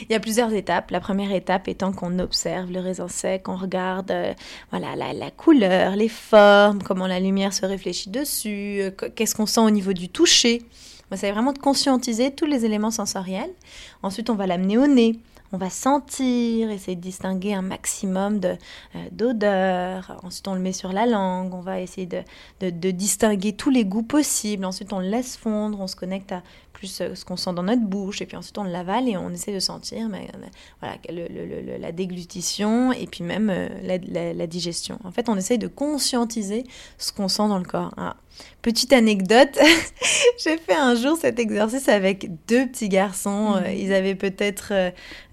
Il 0.00 0.12
y 0.12 0.14
a 0.14 0.20
plusieurs 0.20 0.52
étapes. 0.52 0.90
La 0.90 1.00
première 1.00 1.32
étape 1.32 1.68
étant 1.68 1.92
qu'on 1.92 2.18
observe 2.18 2.70
le 2.70 2.80
raisin 2.80 3.08
sec, 3.08 3.48
on 3.48 3.56
regarde 3.56 4.10
euh, 4.10 4.32
voilà, 4.70 4.94
la, 4.96 5.12
la, 5.12 5.30
couleur, 5.30 5.96
les 5.96 6.08
formes, 6.08 6.82
comment 6.82 7.06
la 7.06 7.20
lumière 7.20 7.52
se 7.52 7.66
réfléchit 7.66 8.10
dessus, 8.10 8.80
euh, 8.80 8.90
qu'est-ce 8.90 9.34
qu'on 9.34 9.46
sent 9.46 9.60
au 9.60 9.70
niveau 9.70 9.92
du 9.92 10.08
toucher. 10.08 10.62
C'est 11.16 11.30
vraiment 11.32 11.52
de 11.52 11.58
conscientiser 11.58 12.30
tous 12.30 12.46
les 12.46 12.64
éléments 12.64 12.90
sensoriels. 12.90 13.50
Ensuite, 14.02 14.30
on 14.30 14.34
va 14.34 14.46
l'amener 14.46 14.78
au 14.78 14.86
nez. 14.86 15.18
on 15.52 15.56
va 15.56 15.70
sentir, 15.70 16.70
essayer 16.70 16.96
de 16.96 17.00
distinguer 17.00 17.54
un 17.54 17.62
maximum 17.62 18.40
euh, 18.44 18.56
d'odeurs. 19.12 20.18
Ensuite, 20.24 20.48
on 20.48 20.54
le 20.54 20.60
met 20.60 20.72
sur 20.72 20.92
la 20.92 21.06
langue. 21.06 21.54
On 21.54 21.60
va 21.60 21.80
essayer 21.80 22.06
de, 22.06 22.22
de, 22.60 22.70
de, 22.70 22.90
distinguer 22.90 23.52
tous 23.52 23.70
les 23.70 23.84
goûts 23.84 24.02
possibles. 24.02 24.64
Ensuite, 24.64 24.92
on 24.92 24.98
le 24.98 25.08
laisse 25.08 25.36
fondre. 25.36 25.80
On 25.80 25.86
se 25.86 25.96
connecte 25.96 26.32
à 26.32 26.42
plus 26.74 27.00
euh, 27.00 27.14
ce 27.14 27.24
qu'on 27.24 27.36
sent 27.36 27.54
dans 27.54 27.62
notre 27.62 27.82
bouche. 27.82 28.20
Et 28.20 28.26
puis 28.26 28.36
ensuite, 28.36 28.58
on 28.58 28.64
l'avale 28.64 29.08
et 29.08 29.16
on 29.16 29.30
essaie 29.30 29.54
de 29.54 29.60
sentir 29.60 30.08
mais, 30.10 30.28
euh, 30.34 30.46
voilà, 30.80 30.96
le, 31.08 31.26
le, 31.28 31.78
la 31.78 31.92
déglutition 31.92 32.92
et 32.92 33.06
puis 33.06 33.24
même 33.24 33.52
la, 33.82 33.96
la, 33.98 34.34
la, 34.34 34.46
digestion. 34.46 34.98
En 35.04 35.10
fait, 35.10 35.28
on 35.28 35.36
essaye 35.36 35.58
de 35.58 35.68
conscientiser 35.68 36.64
ce 36.98 37.12
qu'on 37.12 37.28
sent 37.28 37.48
dans 37.48 37.58
le 37.58 37.64
corps. 37.64 37.94
Ah. 37.96 38.16
Petite 38.62 38.92
anecdote, 38.92 39.58
j'ai 40.44 40.58
fait 40.58 40.74
un 40.74 40.94
jour 40.96 41.16
cet 41.16 41.38
exercice 41.38 41.88
avec 41.88 42.30
deux 42.46 42.66
petits 42.66 42.88
garçons. 42.88 43.54
Mmh. 43.54 43.72
Ils 43.78 43.92
avaient 43.92 44.16
peut-être 44.16 44.72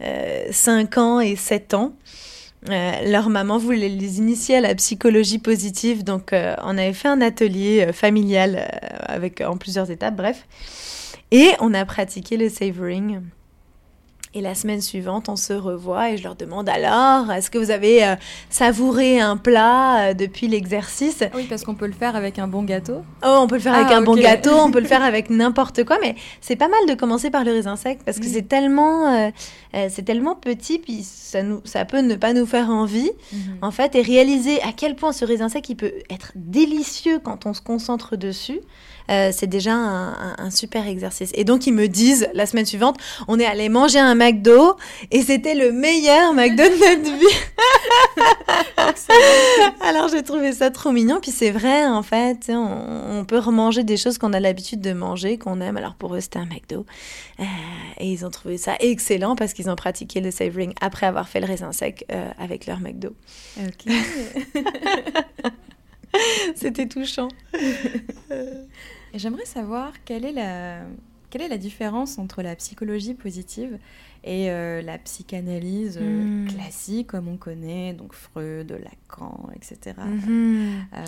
euh, 0.01 0.51
5 0.51 0.97
ans 0.97 1.19
et 1.19 1.35
7 1.35 1.73
ans. 1.73 1.93
Euh, 2.69 3.09
leur 3.09 3.29
maman 3.29 3.57
voulait 3.57 3.89
les 3.89 4.19
initier 4.19 4.57
à 4.57 4.61
la 4.61 4.75
psychologie 4.75 5.39
positive, 5.39 6.03
donc 6.03 6.31
euh, 6.31 6.55
on 6.61 6.77
avait 6.77 6.93
fait 6.93 7.07
un 7.07 7.19
atelier 7.19 7.87
euh, 7.87 7.93
familial 7.93 8.55
euh, 8.55 8.97
avec 9.07 9.41
en 9.41 9.57
plusieurs 9.57 9.89
étapes, 9.89 10.15
bref, 10.15 10.45
et 11.31 11.51
on 11.59 11.73
a 11.73 11.85
pratiqué 11.85 12.37
le 12.37 12.49
savoring. 12.49 13.21
Et 14.33 14.39
la 14.39 14.55
semaine 14.55 14.79
suivante, 14.79 15.27
on 15.27 15.35
se 15.35 15.51
revoit 15.51 16.11
et 16.11 16.17
je 16.17 16.23
leur 16.23 16.37
demande 16.37 16.69
alors, 16.69 17.29
est-ce 17.33 17.51
que 17.51 17.57
vous 17.57 17.69
avez 17.69 18.05
euh, 18.05 18.15
savouré 18.49 19.19
un 19.19 19.35
plat 19.35 20.11
euh, 20.11 20.13
depuis 20.13 20.47
l'exercice? 20.47 21.21
Oui, 21.35 21.47
parce 21.49 21.65
qu'on 21.65 21.75
peut 21.75 21.85
le 21.85 21.91
faire 21.91 22.15
avec 22.15 22.39
un 22.39 22.47
bon 22.47 22.63
gâteau. 22.63 23.03
Oh, 23.25 23.39
on 23.41 23.47
peut 23.47 23.55
le 23.55 23.61
faire 23.61 23.73
ah, 23.73 23.79
avec 23.79 23.91
un 23.91 23.97
okay. 23.97 24.05
bon 24.05 24.15
gâteau, 24.15 24.51
on 24.53 24.71
peut 24.71 24.79
le 24.79 24.87
faire 24.87 25.03
avec 25.03 25.29
n'importe 25.29 25.83
quoi, 25.83 25.97
mais 26.01 26.15
c'est 26.39 26.55
pas 26.55 26.69
mal 26.69 26.79
de 26.87 26.93
commencer 26.93 27.29
par 27.29 27.43
le 27.43 27.51
raisin 27.51 27.75
sec 27.75 27.99
parce 28.05 28.19
que 28.19 28.25
mmh. 28.25 28.31
c'est 28.31 28.47
tellement, 28.47 29.13
euh, 29.13 29.31
c'est 29.89 30.03
tellement 30.03 30.35
petit, 30.35 30.79
puis 30.79 31.03
ça, 31.03 31.43
nous, 31.43 31.59
ça 31.65 31.83
peut 31.83 31.99
ne 31.99 32.15
pas 32.15 32.31
nous 32.31 32.45
faire 32.45 32.69
envie, 32.69 33.11
mmh. 33.33 33.37
en 33.61 33.71
fait, 33.71 33.95
et 33.95 34.01
réaliser 34.01 34.61
à 34.61 34.71
quel 34.71 34.95
point 34.95 35.11
ce 35.11 35.25
raisin 35.25 35.49
sec, 35.49 35.67
il 35.67 35.75
peut 35.75 35.91
être 36.09 36.31
délicieux 36.35 37.19
quand 37.19 37.45
on 37.45 37.53
se 37.53 37.61
concentre 37.61 38.15
dessus. 38.15 38.61
Euh, 39.09 39.31
c'est 39.33 39.47
déjà 39.47 39.73
un, 39.73 40.11
un, 40.11 40.35
un, 40.37 40.49
super 40.51 40.87
exercice. 40.87 41.31
Et 41.33 41.43
donc, 41.43 41.67
ils 41.67 41.73
me 41.73 41.87
disent, 41.87 42.29
la 42.33 42.45
semaine 42.45 42.65
suivante, 42.65 42.97
on 43.27 43.39
est 43.39 43.45
allé 43.45 43.69
manger 43.69 43.99
un 43.99 44.15
McDo 44.15 44.75
et 45.11 45.21
c'était 45.21 45.55
le 45.55 45.71
meilleur 45.71 46.33
McDo 46.33 46.63
de 46.63 46.69
notre 46.69 47.17
vie. 47.17 47.25
Alors, 49.81 50.07
j'ai 50.09 50.23
trouvé 50.23 50.53
ça 50.53 50.71
trop 50.71 50.91
mignon. 50.91 51.19
Puis 51.21 51.31
c'est 51.31 51.51
vrai, 51.51 51.85
en 51.85 52.03
fait, 52.03 52.49
on, 52.49 53.19
on 53.19 53.25
peut 53.25 53.39
remanger 53.39 53.83
des 53.83 53.97
choses 53.97 54.17
qu'on 54.17 54.33
a 54.33 54.39
l'habitude 54.39 54.81
de 54.81 54.93
manger, 54.93 55.37
qu'on 55.37 55.61
aime. 55.61 55.77
Alors, 55.77 55.95
pour 55.95 56.15
eux, 56.15 56.21
c'était 56.21 56.39
un 56.39 56.45
McDo. 56.45 56.85
Euh, 57.39 57.43
et 57.99 58.11
ils 58.11 58.25
ont 58.25 58.29
trouvé 58.29 58.57
ça 58.57 58.75
excellent 58.79 59.35
parce 59.35 59.53
qu'ils 59.53 59.69
ont 59.69 59.75
pratiqué 59.75 60.21
le 60.21 60.31
savoring 60.31 60.73
après 60.79 61.07
avoir 61.07 61.27
fait 61.27 61.39
le 61.39 61.47
raisin 61.47 61.71
sec 61.71 62.05
euh, 62.11 62.29
avec 62.37 62.65
leur 62.67 62.79
McDo. 62.79 63.09
Ok. 63.59 63.93
C'était 66.55 66.87
touchant. 66.87 67.29
Et 69.13 69.19
j'aimerais 69.19 69.45
savoir 69.45 69.93
quelle 70.05 70.25
est, 70.25 70.31
la, 70.31 70.79
quelle 71.31 71.41
est 71.41 71.47
la 71.47 71.57
différence 71.57 72.19
entre 72.19 72.43
la 72.43 72.55
psychologie 72.55 73.15
positive 73.15 73.79
et 74.23 74.51
euh, 74.51 74.83
la 74.83 74.99
psychanalyse 74.99 75.97
euh, 75.99 76.43
mmh. 76.43 76.47
classique 76.49 77.07
comme 77.07 77.27
on 77.27 77.37
connaît, 77.37 77.93
donc 77.93 78.13
Freud, 78.13 78.71
Lacan, 78.71 79.49
etc. 79.55 79.95
Mmh. 79.97 80.69
Euh... 80.93 81.05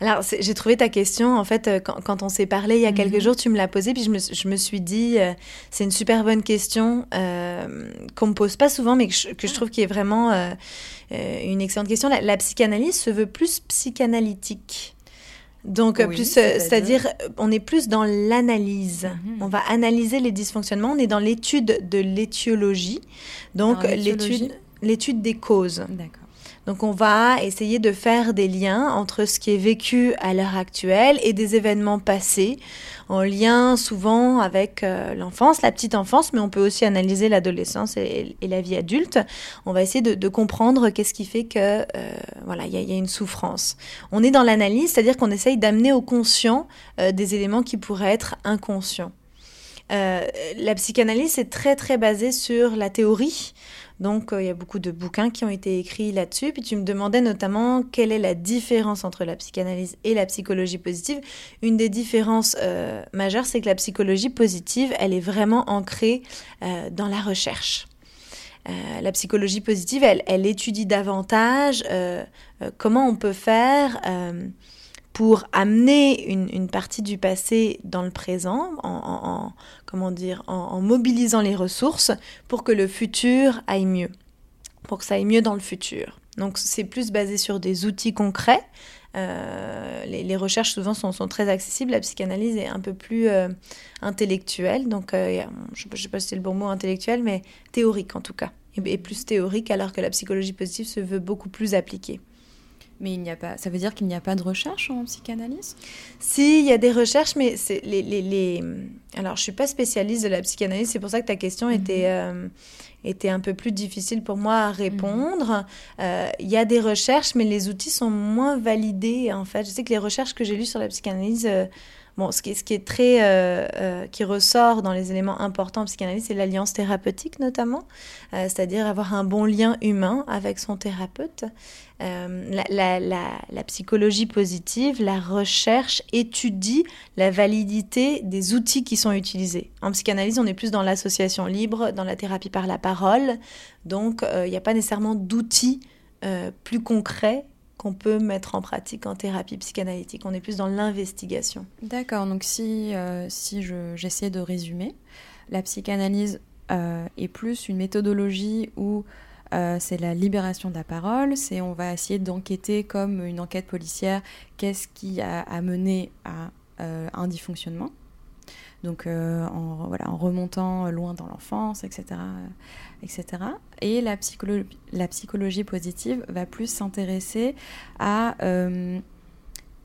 Alors, 0.00 0.22
j'ai 0.22 0.54
trouvé 0.54 0.76
ta 0.76 0.88
question, 0.88 1.36
en 1.36 1.44
fait, 1.44 1.70
quand, 1.82 2.00
quand 2.02 2.22
on 2.22 2.28
s'est 2.28 2.46
parlé 2.46 2.76
il 2.76 2.82
y 2.82 2.86
a 2.86 2.92
quelques 2.92 3.16
mmh. 3.16 3.20
jours, 3.20 3.36
tu 3.36 3.48
me 3.48 3.56
l'as 3.56 3.68
posée, 3.68 3.94
puis 3.94 4.02
je 4.02 4.10
me, 4.10 4.18
je 4.18 4.48
me 4.48 4.56
suis 4.56 4.80
dit, 4.80 5.18
euh, 5.18 5.32
c'est 5.70 5.84
une 5.84 5.90
super 5.90 6.24
bonne 6.24 6.42
question 6.42 7.06
euh, 7.14 7.90
qu'on 8.14 8.28
me 8.28 8.34
pose 8.34 8.56
pas 8.56 8.68
souvent, 8.68 8.96
mais 8.96 9.08
que 9.08 9.14
je, 9.14 9.28
que 9.32 9.46
je 9.46 9.54
trouve 9.54 9.70
qui 9.70 9.80
est 9.80 9.86
vraiment 9.86 10.32
euh, 10.32 10.54
une 11.10 11.60
excellente 11.60 11.88
question. 11.88 12.08
La, 12.08 12.20
la, 12.20 12.36
psychanalyse 12.36 13.00
se 13.00 13.10
veut 13.10 13.26
plus 13.26 13.60
psychanalytique. 13.60 14.93
Donc, 15.64 15.96
oui, 15.98 16.14
plus, 16.14 16.30
c'est-à-dire, 16.30 17.06
on 17.38 17.50
est 17.50 17.60
plus 17.60 17.88
dans 17.88 18.04
l'analyse. 18.04 19.06
Mmh. 19.06 19.42
On 19.42 19.48
va 19.48 19.60
analyser 19.68 20.20
les 20.20 20.32
dysfonctionnements. 20.32 20.92
On 20.92 20.98
est 20.98 21.06
dans 21.06 21.18
l'étude 21.18 21.88
de 21.88 21.98
l'étiologie. 21.98 23.00
Donc, 23.54 23.82
l'étude, 23.82 24.52
l'étude 24.82 25.22
des 25.22 25.34
causes. 25.34 25.86
D'accord. 25.88 26.23
Donc 26.66 26.82
on 26.82 26.92
va 26.92 27.42
essayer 27.42 27.78
de 27.78 27.92
faire 27.92 28.32
des 28.32 28.48
liens 28.48 28.88
entre 28.88 29.26
ce 29.26 29.38
qui 29.38 29.54
est 29.54 29.58
vécu 29.58 30.14
à 30.18 30.32
l'heure 30.32 30.56
actuelle 30.56 31.20
et 31.22 31.34
des 31.34 31.56
événements 31.56 31.98
passés, 31.98 32.58
en 33.08 33.22
lien 33.22 33.76
souvent 33.76 34.38
avec 34.38 34.82
euh, 34.82 35.14
l'enfance, 35.14 35.60
la 35.60 35.70
petite 35.72 35.94
enfance, 35.94 36.32
mais 36.32 36.40
on 36.40 36.48
peut 36.48 36.64
aussi 36.64 36.86
analyser 36.86 37.28
l'adolescence 37.28 37.98
et, 37.98 38.36
la 38.40 38.62
vie 38.62 38.76
adulte. 38.76 39.18
On 39.66 39.72
va 39.72 39.82
essayer 39.82 40.00
de, 40.00 40.28
comprendre 40.28 40.88
qu'est-ce 40.88 41.14
qui 41.14 41.26
fait 41.26 41.44
que 41.44 41.58
euh, 41.58 41.84
voilà 42.46 42.64
il 42.66 42.72
y, 42.72 42.92
a 42.92 42.96
une 42.96 43.08
souffrance. 43.08 43.76
On 44.10 44.22
est 44.22 44.30
dans 44.30 44.42
l'analyse, 44.42 44.92
c'est-à-dire 44.92 45.16
qu'on 45.16 45.30
essaye 45.30 45.58
d'amener 45.58 45.92
au 45.92 46.00
conscient 46.00 46.66
euh, 46.98 47.12
des 47.12 47.34
éléments 47.34 47.62
qui 47.62 47.76
pourraient 47.76 48.12
être 48.12 48.36
inconscients. 48.44 49.12
La 49.90 50.74
psychanalyse 50.74 51.38
est 51.38 51.50
très 51.50 51.76
très 51.76 51.98
basée 51.98 52.32
sur 52.32 52.74
la 52.74 52.90
théorie. 52.90 53.52
Donc, 54.00 54.30
il 54.32 54.36
euh, 54.36 54.42
y 54.42 54.48
a 54.48 54.54
beaucoup 54.54 54.78
de 54.78 54.90
bouquins 54.90 55.30
qui 55.30 55.44
ont 55.44 55.48
été 55.48 55.78
écrits 55.78 56.12
là-dessus. 56.12 56.52
Puis 56.52 56.62
tu 56.62 56.76
me 56.76 56.82
demandais 56.82 57.20
notamment 57.20 57.82
quelle 57.82 58.12
est 58.12 58.18
la 58.18 58.34
différence 58.34 59.04
entre 59.04 59.24
la 59.24 59.36
psychanalyse 59.36 59.96
et 60.04 60.14
la 60.14 60.26
psychologie 60.26 60.78
positive. 60.78 61.20
Une 61.62 61.76
des 61.76 61.88
différences 61.88 62.56
euh, 62.60 63.02
majeures, 63.12 63.46
c'est 63.46 63.60
que 63.60 63.66
la 63.66 63.74
psychologie 63.74 64.30
positive, 64.30 64.92
elle 64.98 65.14
est 65.14 65.20
vraiment 65.20 65.64
ancrée 65.68 66.22
euh, 66.62 66.90
dans 66.90 67.08
la 67.08 67.20
recherche. 67.20 67.86
La 69.02 69.12
psychologie 69.12 69.60
positive, 69.60 70.02
elle, 70.02 70.22
elle 70.26 70.46
étudie 70.46 70.86
davantage 70.86 71.84
comment 72.78 73.06
on 73.06 73.14
peut 73.14 73.34
faire 73.34 74.00
pour 75.14 75.44
amener 75.52 76.28
une, 76.28 76.68
partie 76.68 77.00
du 77.00 77.18
passé 77.18 77.78
dans 77.84 78.02
le 78.02 78.10
présent, 78.10 78.72
en, 78.82 78.88
en, 78.88 79.28
en 79.28 79.52
comment 79.86 80.10
dire, 80.10 80.42
en, 80.48 80.80
mobilisant 80.80 81.40
les 81.40 81.54
ressources 81.54 82.10
pour 82.48 82.64
que 82.64 82.72
le 82.72 82.88
futur 82.88 83.62
aille 83.68 83.86
mieux, 83.86 84.10
pour 84.82 84.98
que 84.98 85.04
ça 85.04 85.14
aille 85.14 85.24
mieux 85.24 85.40
dans 85.40 85.54
le 85.54 85.60
futur. 85.60 86.18
Donc 86.36 86.58
c'est 86.58 86.82
plus 86.82 87.12
basé 87.12 87.38
sur 87.38 87.60
des 87.60 87.86
outils 87.86 88.12
concrets. 88.12 88.60
Euh, 89.16 90.04
les, 90.06 90.36
recherches 90.36 90.72
souvent 90.72 90.94
sont, 90.94 91.12
sont, 91.12 91.28
très 91.28 91.48
accessibles. 91.48 91.92
La 91.92 92.00
psychanalyse 92.00 92.56
est 92.56 92.66
un 92.66 92.80
peu 92.80 92.92
plus 92.92 93.28
euh, 93.28 93.48
intellectuelle, 94.02 94.88
donc 94.88 95.14
euh, 95.14 95.44
je 95.74 95.86
ne 95.88 95.96
sais 95.96 96.08
pas 96.08 96.18
si 96.18 96.26
c'est 96.26 96.36
le 96.36 96.42
bon 96.42 96.54
mot 96.54 96.66
intellectuel, 96.66 97.22
mais 97.22 97.42
théorique 97.70 98.16
en 98.16 98.20
tout 98.20 98.34
cas, 98.34 98.50
et, 98.76 98.92
et 98.92 98.98
plus 98.98 99.24
théorique, 99.24 99.70
alors 99.70 99.92
que 99.92 100.00
la 100.00 100.10
psychologie 100.10 100.52
positive 100.52 100.86
se 100.86 100.98
veut 100.98 101.20
beaucoup 101.20 101.48
plus 101.48 101.76
appliquée. 101.76 102.18
Mais 103.00 103.14
il 103.14 103.20
n'y 103.20 103.30
a 103.30 103.36
pas, 103.36 103.56
ça 103.56 103.70
veut 103.70 103.78
dire 103.78 103.94
qu'il 103.94 104.06
n'y 104.06 104.14
a 104.14 104.20
pas 104.20 104.36
de 104.36 104.42
recherche 104.42 104.90
en 104.90 105.04
psychanalyse? 105.04 105.76
Si, 106.20 106.60
il 106.60 106.64
y 106.64 106.72
a 106.72 106.78
des 106.78 106.92
recherches, 106.92 107.36
mais 107.36 107.56
c'est 107.56 107.80
les, 107.84 108.02
les, 108.02 108.22
les, 108.22 108.62
Alors, 109.16 109.36
je 109.36 109.42
suis 109.42 109.52
pas 109.52 109.66
spécialiste 109.66 110.22
de 110.22 110.28
la 110.28 110.40
psychanalyse, 110.42 110.90
c'est 110.90 111.00
pour 111.00 111.10
ça 111.10 111.20
que 111.20 111.26
ta 111.26 111.36
question 111.36 111.68
-hmm. 111.68 111.80
était, 111.80 112.06
euh, 112.06 112.48
était 113.04 113.30
un 113.30 113.40
peu 113.40 113.54
plus 113.54 113.72
difficile 113.72 114.22
pour 114.22 114.36
moi 114.36 114.56
à 114.68 114.72
répondre. 114.72 115.64
-hmm. 115.98 116.02
euh, 116.04 116.30
il 116.38 116.48
y 116.48 116.56
a 116.56 116.64
des 116.64 116.80
recherches, 116.80 117.34
mais 117.34 117.44
les 117.44 117.68
outils 117.68 117.90
sont 118.00 118.10
moins 118.10 118.56
validés, 118.58 119.32
en 119.32 119.44
fait. 119.44 119.64
Je 119.66 119.70
sais 119.70 119.84
que 119.84 119.92
les 119.96 120.02
recherches 120.08 120.34
que 120.34 120.44
j'ai 120.44 120.56
lues 120.56 120.70
sur 120.74 120.80
la 120.80 120.88
psychanalyse... 120.88 121.46
Euh, 121.46 121.66
Bon, 122.16 122.30
ce 122.30 122.42
qui, 122.42 122.50
est 122.50 122.86
très, 122.86 123.24
euh, 123.24 123.66
euh, 123.74 124.06
qui 124.06 124.22
ressort 124.22 124.82
dans 124.82 124.92
les 124.92 125.10
éléments 125.10 125.40
importants 125.40 125.80
en 125.80 125.84
psychanalyse, 125.86 126.26
c'est 126.26 126.34
l'alliance 126.34 126.72
thérapeutique 126.72 127.40
notamment, 127.40 127.88
euh, 128.32 128.44
c'est-à-dire 128.44 128.86
avoir 128.86 129.14
un 129.14 129.24
bon 129.24 129.44
lien 129.44 129.76
humain 129.82 130.24
avec 130.28 130.60
son 130.60 130.76
thérapeute. 130.76 131.44
La, 131.98 133.64
psychologie 133.66 134.26
positive, 134.26 135.02
la 135.02 135.18
recherche 135.18 136.02
étudie 136.12 136.84
la 137.16 137.30
validité 137.30 138.20
des 138.22 138.54
outils 138.54 138.84
qui 138.84 138.96
sont 138.96 139.12
utilisés. 139.12 139.70
En 139.80 139.90
psychanalyse, 139.90 140.38
on 140.38 140.46
est 140.46 140.54
plus 140.54 140.70
dans 140.70 140.82
l'association 140.82 141.46
libre, 141.46 141.92
dans 141.92 142.04
la 142.04 142.14
thérapie 142.14 142.50
par 142.50 142.66
la 142.66 142.78
parole, 142.78 143.38
donc 143.86 144.24
il 144.44 144.50
n'y 144.50 144.56
a 144.56 144.60
pas 144.60 144.74
nécessairement 144.74 145.14
d'outils 145.14 145.80
plus 146.62 146.82
concrets 146.82 147.46
qu'on 147.84 147.92
peut 147.92 148.18
mettre 148.18 148.54
en 148.54 148.62
pratique 148.62 149.04
en 149.04 149.14
thérapie 149.14 149.58
psychanalytique. 149.58 150.22
On 150.24 150.32
est 150.32 150.40
plus 150.40 150.56
dans 150.56 150.68
l'investigation. 150.68 151.66
D'accord, 151.82 152.26
donc 152.26 152.42
si, 152.42 152.94
euh, 152.94 153.26
si 153.28 153.62
j'essaie 153.94 154.30
de 154.30 154.40
résumer, 154.40 154.94
la 155.50 155.60
psychanalyse 155.60 156.40
euh, 156.70 157.06
est 157.18 157.28
plus 157.28 157.68
une 157.68 157.76
méthodologie 157.76 158.70
où 158.78 159.04
euh, 159.52 159.76
c'est 159.80 160.00
la 160.00 160.14
libération 160.14 160.70
de 160.70 160.74
la 160.74 160.84
parole, 160.84 161.36
c'est 161.36 161.60
on 161.60 161.74
va 161.74 161.92
essayer 161.92 162.18
d'enquêter 162.18 162.84
comme 162.84 163.22
une 163.22 163.38
enquête 163.38 163.66
policière, 163.66 164.22
qu'est-ce 164.56 164.88
qui 164.88 165.20
a 165.20 165.40
amené 165.42 166.10
à 166.24 166.52
euh, 166.80 167.08
un 167.12 167.28
dysfonctionnement. 167.28 167.90
Donc 168.84 169.06
euh, 169.06 169.46
en, 169.46 170.16
remontant 170.16 170.90
loin 170.90 171.14
dans 171.14 171.26
l'enfance, 171.26 171.84
etc., 171.84 172.20
etc. 173.02 173.24
Et 173.80 174.02
la 174.02 174.16
psychologie 174.18 175.64
positive 175.64 176.24
va 176.28 176.44
plus 176.44 176.66
s'intéresser 176.66 177.56
à 177.98 178.36
euh, 178.44 179.00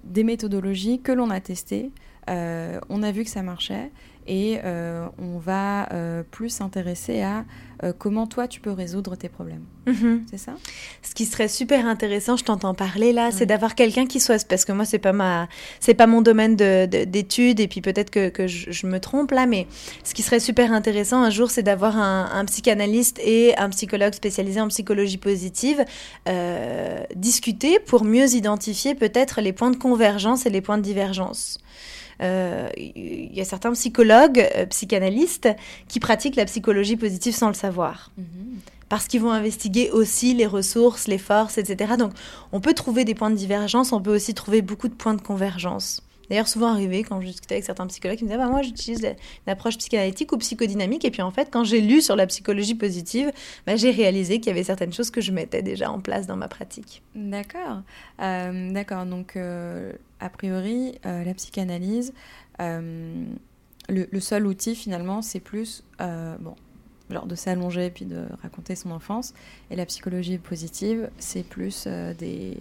des 0.03 0.23
méthodologies 0.25 0.99
que 0.99 1.13
l'on 1.13 1.29
a 1.29 1.39
testées 1.39 1.91
on 2.29 3.03
a 3.03 3.11
vu 3.11 3.23
que 3.23 3.29
ça 3.29 3.41
marchait 3.41 3.91
et 4.27 4.59
on 5.17 5.39
va 5.39 5.89
plus 6.31 6.49
s'intéresser 6.49 7.21
à 7.21 7.45
comment 7.97 8.27
toi 8.27 8.47
tu 8.47 8.59
peux 8.59 8.71
résoudre 8.71 9.15
tes 9.15 9.29
problèmes. 9.29 9.63
Mhm. 9.87 10.25
C'est 10.29 10.37
ça? 10.37 10.53
Ce 11.01 11.15
qui 11.15 11.25
serait 11.25 11.47
super 11.47 11.85
intéressant, 11.85 12.37
je 12.37 12.43
t'entends 12.43 12.73
parler 12.73 13.13
là, 13.13 13.31
c'est 13.31 13.45
d'avoir 13.45 13.75
quelqu'un 13.75 14.05
qui 14.05 14.19
soit 14.19 14.45
parce 14.47 14.65
que 14.65 14.71
moi 14.71 14.85
c'est 14.85 14.99
pas 14.99 15.13
ma 15.13 15.47
c'est 15.79 15.93
pas 15.93 16.07
mon 16.07 16.21
domaine 16.21 16.55
d'études 16.55 17.59
et 17.59 17.67
puis 17.67 17.81
peut-être 17.81 18.09
que, 18.11 18.29
que 18.29 18.47
je, 18.47 18.87
me 18.87 18.99
trompe 18.99 19.31
là, 19.31 19.45
mais 19.45 19.67
ce 20.03 20.13
qui 20.13 20.21
serait 20.21 20.39
super 20.39 20.71
intéressant 20.71 21.23
un 21.23 21.29
jour, 21.29 21.49
c'est 21.49 21.63
d'avoir 21.63 21.97
un, 21.97 22.45
psychanalyste 22.45 23.19
et 23.23 23.57
un 23.57 23.69
psychologue 23.69 24.13
spécialisé 24.13 24.61
en 24.61 24.67
psychologie 24.67 25.17
positive 25.17 25.83
euh, 26.27 27.03
discuter 27.15 27.79
pour 27.79 28.03
mieux 28.03 28.33
identifier 28.33 28.95
peut-être 28.95 29.41
les 29.41 29.53
points 29.53 29.71
de 29.71 29.75
convergence 29.75 30.45
et 30.45 30.49
les 30.49 30.61
points 30.61 30.77
de 30.77 30.83
divergence. 30.83 31.59
Euh, 32.21 32.69
il 32.77 33.33
y 33.33 33.41
a 33.41 33.45
certains 33.45 33.71
psychologues, 33.73 34.47
euh, 34.55 34.65
psychanalystes, 34.65 35.49
qui 35.87 35.99
pratiquent 35.99 36.35
la 36.35 36.45
psychologie 36.45 36.97
positive 36.97 37.35
sans 37.35 37.47
le 37.47 37.53
savoir. 37.53 38.11
Mhm. 38.17 38.59
Parce 38.89 39.07
qu'ils 39.07 39.21
vont 39.21 39.31
investiguer 39.31 39.91
aussi 39.91 40.33
les 40.33 40.47
ressources, 40.47 41.07
les 41.07 41.19
forces, 41.19 41.57
etc. 41.57 41.93
Donc, 41.97 42.11
on 42.51 42.59
peut 42.59 42.73
trouver 42.73 43.05
des 43.05 43.13
points 43.13 43.29
de 43.29 43.35
divergence, 43.35 43.93
on 43.93 44.01
peut 44.01 44.13
aussi 44.13 44.33
trouver 44.33 44.61
beaucoup 44.61 44.87
de 44.87 44.95
points 44.95 45.13
de 45.13 45.21
convergence 45.21 46.01
d'ailleurs 46.29 46.47
souvent 46.47 46.67
arrivé 46.67 47.03
quand 47.03 47.21
je 47.21 47.27
discutais 47.27 47.55
avec 47.55 47.65
certains 47.65 47.87
psychologues 47.87 48.17
qui 48.17 48.23
me 48.23 48.29
disaient 48.29 48.39
bah, 48.39 48.49
moi 48.49 48.61
j'utilise 48.61 49.03
une 49.03 49.51
approche 49.51 49.77
psychanalytique 49.77 50.31
ou 50.31 50.37
psychodynamique. 50.37 51.05
Et 51.05 51.11
puis 51.11 51.21
en 51.21 51.31
fait 51.31 51.49
quand 51.51 51.63
j'ai 51.63 51.81
lu 51.81 52.01
sur 52.01 52.15
la 52.15 52.27
psychologie 52.27 52.75
positive 52.75 53.31
bah, 53.65 53.75
j'ai 53.75 53.91
réalisé 53.91 54.39
qu'il 54.39 54.47
y 54.47 54.51
avait 54.51 54.63
certaines 54.63 54.93
choses 54.93 55.11
que 55.11 55.21
je 55.21 55.31
mettais 55.31 55.61
déjà 55.61 55.91
en 55.91 55.99
place 55.99 56.27
dans 56.27 56.37
ma 56.37 56.47
pratique. 56.47 57.03
D'accord, 57.15 57.81
euh, 58.21 58.71
d'accord. 58.71 59.05
Donc 59.05 59.35
euh, 59.35 59.93
a 60.19 60.29
priori 60.29 60.99
euh, 61.05 61.23
la 61.23 61.33
psychanalyse 61.33 62.13
le, 62.59 64.07
le, 64.11 64.19
seul 64.19 64.45
outil 64.45 64.75
finalement 64.75 65.21
c'est 65.21 65.39
plus 65.39 65.83
bon 65.97 66.55
genre 67.09 67.25
de 67.25 67.33
s'allonger 67.33 67.89
puis 67.89 68.05
de 68.05 68.25
raconter 68.41 68.75
son 68.75 68.91
enfance. 68.91 69.33
Et 69.71 69.75
la 69.75 69.85
psychologie 69.85 70.37
positive 70.37 71.09
c'est 71.17 71.43
plus 71.43 71.87
des 72.17 72.57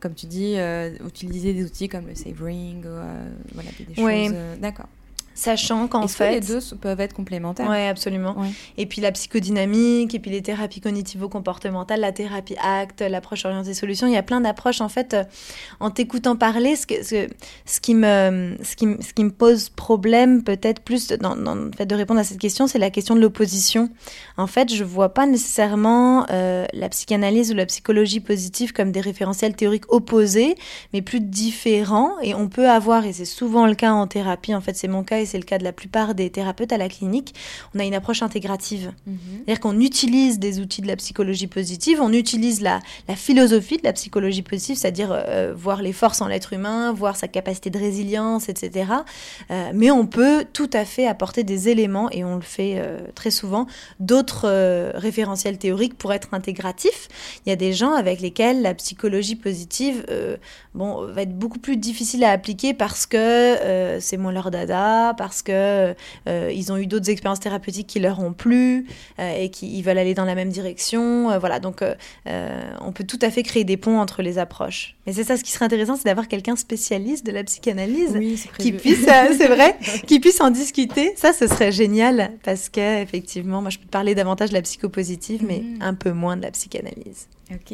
comme 0.00 0.14
tu 0.14 0.26
dis, 0.26 0.54
euh, 0.56 0.96
utiliser 1.06 1.54
des 1.54 1.64
outils 1.64 1.88
comme 1.88 2.06
le 2.06 2.14
savoring, 2.14 2.82
euh, 2.86 3.28
voilà, 3.52 3.70
des, 3.78 3.94
choses. 3.94 4.34
Euh, 4.34 4.56
d'accord. 4.56 4.88
Sachant 5.34 5.88
qu'en 5.88 6.06
fait. 6.06 6.34
les 6.34 6.40
deux 6.40 6.60
peuvent 6.80 7.00
être 7.00 7.12
complémentaires? 7.12 7.68
Oui, 7.68 7.86
absolument. 7.86 8.36
Et 8.78 8.86
puis 8.86 9.00
la 9.00 9.10
psychodynamique, 9.12 10.14
et 10.14 10.20
puis 10.20 10.30
les 10.30 10.42
thérapies 10.42 10.80
cognitivo-comportementales, 10.80 12.00
la 12.00 12.12
thérapie 12.12 12.56
ACT, 12.62 13.08
l'approche 13.08 13.44
orientée 13.44 13.74
solution. 13.74 14.06
Il 14.06 14.12
y 14.12 14.16
a 14.16 14.22
plein 14.22 14.40
d'approches. 14.40 14.80
En 14.80 14.88
fait, 14.88 15.14
euh, 15.14 15.24
en 15.80 15.90
t'écoutant 15.90 16.36
parler, 16.36 16.76
ce, 16.76 16.84
ce, 17.02 17.28
ce, 17.66 17.80
qui 17.80 17.94
me, 17.94 18.56
ce, 18.62 18.76
qui, 18.76 18.86
ce 19.00 19.12
qui 19.12 19.24
me 19.24 19.30
pose 19.30 19.70
problème, 19.70 20.44
peut-être 20.44 20.82
plus 20.82 21.08
dans, 21.08 21.34
dans, 21.36 21.56
le 21.56 21.70
fait 21.76 21.86
de 21.86 21.94
répondre 21.94 22.20
à 22.20 22.24
cette 22.24 22.38
question, 22.38 22.66
c'est 22.66 22.78
la 22.78 22.90
question 22.90 23.16
de 23.16 23.20
l'opposition. 23.20 23.90
En 24.36 24.46
fait, 24.46 24.72
je 24.72 24.84
ne 24.84 24.88
vois 24.88 25.14
pas 25.14 25.26
nécessairement 25.26 26.26
euh, 26.30 26.66
la 26.72 26.88
psychanalyse 26.88 27.50
ou 27.50 27.54
la 27.54 27.66
psychologie 27.66 28.20
positive 28.20 28.72
comme 28.72 28.92
des 28.92 29.00
référentiels 29.00 29.56
théoriques 29.56 29.92
opposés, 29.92 30.54
mais 30.92 31.02
plus 31.02 31.20
différents. 31.20 32.12
Et 32.22 32.34
on 32.34 32.48
peut 32.48 32.68
avoir, 32.68 33.04
et 33.04 33.12
c'est 33.12 33.24
souvent 33.24 33.66
le 33.66 33.74
cas 33.74 33.92
en 33.92 34.06
thérapie, 34.06 34.54
en 34.54 34.60
fait, 34.60 34.76
c'est 34.76 34.88
mon 34.88 35.02
cas 35.02 35.23
c'est 35.26 35.38
le 35.38 35.44
cas 35.44 35.58
de 35.58 35.64
la 35.64 35.72
plupart 35.72 36.14
des 36.14 36.30
thérapeutes 36.30 36.72
à 36.72 36.78
la 36.78 36.88
clinique, 36.88 37.34
on 37.74 37.80
a 37.80 37.84
une 37.84 37.94
approche 37.94 38.22
intégrative. 38.22 38.92
Mhm. 39.06 39.16
C'est-à-dire 39.36 39.60
qu'on 39.60 39.80
utilise 39.80 40.38
des 40.38 40.60
outils 40.60 40.82
de 40.82 40.86
la 40.86 40.96
psychologie 40.96 41.46
positive, 41.46 42.00
on 42.00 42.12
utilise 42.12 42.60
la, 42.60 42.80
philosophie 43.16 43.78
de 43.78 43.84
la 43.84 43.92
psychologie 43.92 44.42
positive, 44.42 44.76
c'est-à-dire 44.76 45.10
euh, 45.12 45.54
voir 45.56 45.82
les 45.82 45.92
forces 45.92 46.20
en 46.20 46.28
l'être 46.28 46.52
humain, 46.52 46.92
voir 46.92 47.16
sa 47.16 47.28
capacité 47.28 47.70
de 47.70 47.78
résilience, 47.78 48.48
etc. 48.48 48.86
Euh, 49.50 49.70
mais 49.74 49.90
on 49.90 50.06
peut 50.06 50.44
tout 50.52 50.70
à 50.72 50.84
fait 50.84 51.06
apporter 51.06 51.44
des 51.44 51.68
éléments, 51.68 52.10
et 52.10 52.24
on 52.24 52.36
le 52.36 52.42
fait 52.42 52.74
euh, 52.76 52.98
très 53.14 53.30
souvent, 53.30 53.66
d'autres 54.00 54.94
référentiels 54.94 55.58
théoriques 55.58 55.96
pour 55.96 56.12
être 56.12 56.28
intégratifs. 56.32 57.08
Il 57.44 57.50
y 57.50 57.52
a 57.52 57.56
des 57.56 57.72
gens 57.72 57.92
avec 57.92 58.20
lesquels 58.20 58.62
la 58.62 58.74
psychologie 58.74 59.36
positive 59.36 60.04
bon, 60.74 61.06
va 61.06 61.22
être 61.22 61.36
beaucoup 61.36 61.58
plus 61.58 61.76
difficile 61.76 62.24
à 62.24 62.30
appliquer 62.30 62.74
parce 62.74 63.06
que 63.06 63.98
c'est 64.00 64.16
moins 64.16 64.32
leur 64.32 64.50
dada, 64.50 65.13
parce 65.14 65.42
que 65.42 65.94
euh, 66.28 66.52
ils 66.54 66.72
ont 66.72 66.76
eu 66.76 66.86
d'autres 66.86 67.10
expériences 67.10 67.40
thérapeutiques 67.40 67.86
qui 67.86 68.00
leur 68.00 68.20
ont 68.20 68.32
plu 68.32 68.86
euh, 69.18 69.36
et 69.36 69.50
qui 69.50 69.80
veulent 69.82 69.98
aller 69.98 70.14
dans 70.14 70.24
la 70.24 70.34
même 70.34 70.50
direction. 70.50 71.30
Euh, 71.30 71.38
voilà, 71.38 71.60
donc 71.60 71.82
on 72.26 72.92
peut 72.92 73.04
tout 73.04 73.18
à 73.22 73.30
fait 73.30 73.42
créer 73.42 73.64
des 73.64 73.76
ponts 73.76 73.98
entre 73.98 74.22
les 74.22 74.38
approches. 74.38 74.96
Mais 75.06 75.12
c'est 75.12 75.24
ça, 75.24 75.36
ce 75.36 75.44
qui 75.44 75.50
serait 75.50 75.64
intéressant, 75.64 75.96
c'est 75.96 76.04
d'avoir 76.04 76.28
quelqu'un 76.28 76.56
spécialiste 76.56 77.26
de 77.26 77.32
la 77.32 77.44
psychanalyse 77.44 78.18
qui 78.58 78.72
puisse, 78.72 79.04
c'est 79.04 79.48
vrai, 79.48 79.78
qui 80.06 80.20
puisse 80.20 80.40
en 80.40 80.50
discuter. 80.50 81.12
Ça, 81.16 81.32
ce 81.32 81.46
serait 81.46 81.72
génial 81.72 82.32
parce 82.42 82.68
que 82.68 83.02
effectivement, 83.02 83.60
moi, 83.60 83.70
je 83.70 83.78
peux 83.78 83.88
parler 83.88 84.14
davantage 84.14 84.50
de 84.50 84.54
la 84.54 84.62
psychopositive, 84.62 85.44
mais 85.46 85.60
mm. 85.60 85.82
un 85.82 85.94
peu 85.94 86.12
moins 86.12 86.36
de 86.36 86.42
la 86.42 86.50
psychanalyse. 86.50 87.28
Ok. 87.52 87.72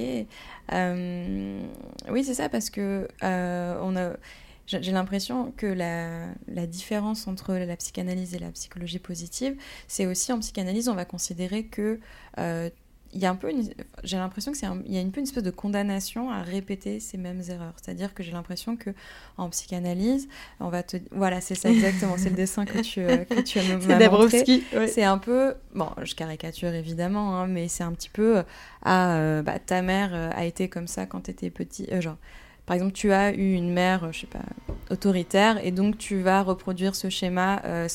oui, 2.10 2.24
c'est 2.24 2.34
ça, 2.34 2.48
parce 2.48 2.70
que 2.70 3.08
on 3.22 3.96
a 3.96 4.12
j'ai 4.70 4.92
l'impression 4.92 5.52
que 5.56 5.66
la, 5.66 6.26
la, 6.48 6.66
différence 6.66 7.26
entre 7.26 7.54
la 7.54 7.76
psychanalyse 7.76 8.34
et 8.34 8.38
la 8.38 8.50
psychologie 8.50 8.98
positive, 8.98 9.56
c'est 9.88 10.06
aussi 10.06 10.32
en 10.32 10.38
psychanalyse, 10.38 10.88
on 10.88 10.94
va 10.94 11.04
considérer 11.04 11.64
que 11.64 11.98
euh, 12.38 12.70
il 13.12 13.20
y 13.20 13.26
a 13.26 13.30
un 13.30 13.34
peu 13.34 13.52
j'ai 14.04 14.16
l'impression 14.16 14.52
que 14.52 14.58
c'est 14.58 14.68
il 14.86 14.94
y 14.94 14.96
a 14.96 15.00
une 15.00 15.10
peu 15.10 15.18
une 15.18 15.26
espèce 15.26 15.42
de 15.42 15.50
condamnation 15.50 16.30
à 16.30 16.42
répéter 16.42 17.00
ces 17.00 17.18
mêmes 17.18 17.42
erreurs. 17.48 17.74
C'est 17.82 17.90
à 17.90 17.94
dire 17.94 18.14
que 18.14 18.22
j'ai 18.22 18.30
l'impression 18.30 18.76
que 18.76 18.90
en 19.36 19.48
psychanalyse 19.48 20.28
on 20.60 20.68
va 20.68 20.84
te 20.84 20.98
voilà 21.10 21.40
c'est 21.40 21.56
ça 21.56 21.70
exactement 21.70 22.14
c'est 22.16 22.30
le 22.30 22.36
dessin 22.36 22.64
que 22.64 22.78
tu 22.78 23.00
euh, 23.00 23.24
que 23.24 23.40
tu 23.40 23.58
as 23.58 23.62
montré. 24.10 24.62
C'est 24.86 25.02
un 25.02 25.18
peu 25.18 25.54
bon 25.74 25.88
je 26.04 26.14
caricature 26.14 26.72
évidemment 26.72 27.36
hein, 27.36 27.48
mais 27.48 27.66
c'est 27.66 27.82
un 27.82 27.92
petit 27.92 28.10
peu 28.10 28.38
à 28.38 28.44
ah, 28.82 29.16
euh, 29.16 29.42
bah, 29.42 29.58
ta 29.58 29.82
mère 29.82 30.14
a 30.14 30.44
été 30.44 30.68
comme 30.68 30.86
ça 30.86 31.06
quand 31.06 31.22
tu 31.22 31.32
étais 31.32 31.50
petit 31.50 31.88
genre 32.00 32.16
par 32.70 32.76
exemple, 32.76 32.92
tu 32.92 33.10
as 33.10 33.34
eu 33.34 33.54
une 33.54 33.72
mère, 33.72 34.12
je 34.12 34.20
sais 34.20 34.26
pas, 34.28 34.44
autoritaire, 34.90 35.58
et 35.66 35.72
donc 35.72 35.98
tu 35.98 36.20
vas 36.20 36.40
reproduire 36.40 36.94
ce 36.94 37.08
schéma 37.08 37.60
euh, 37.64 37.88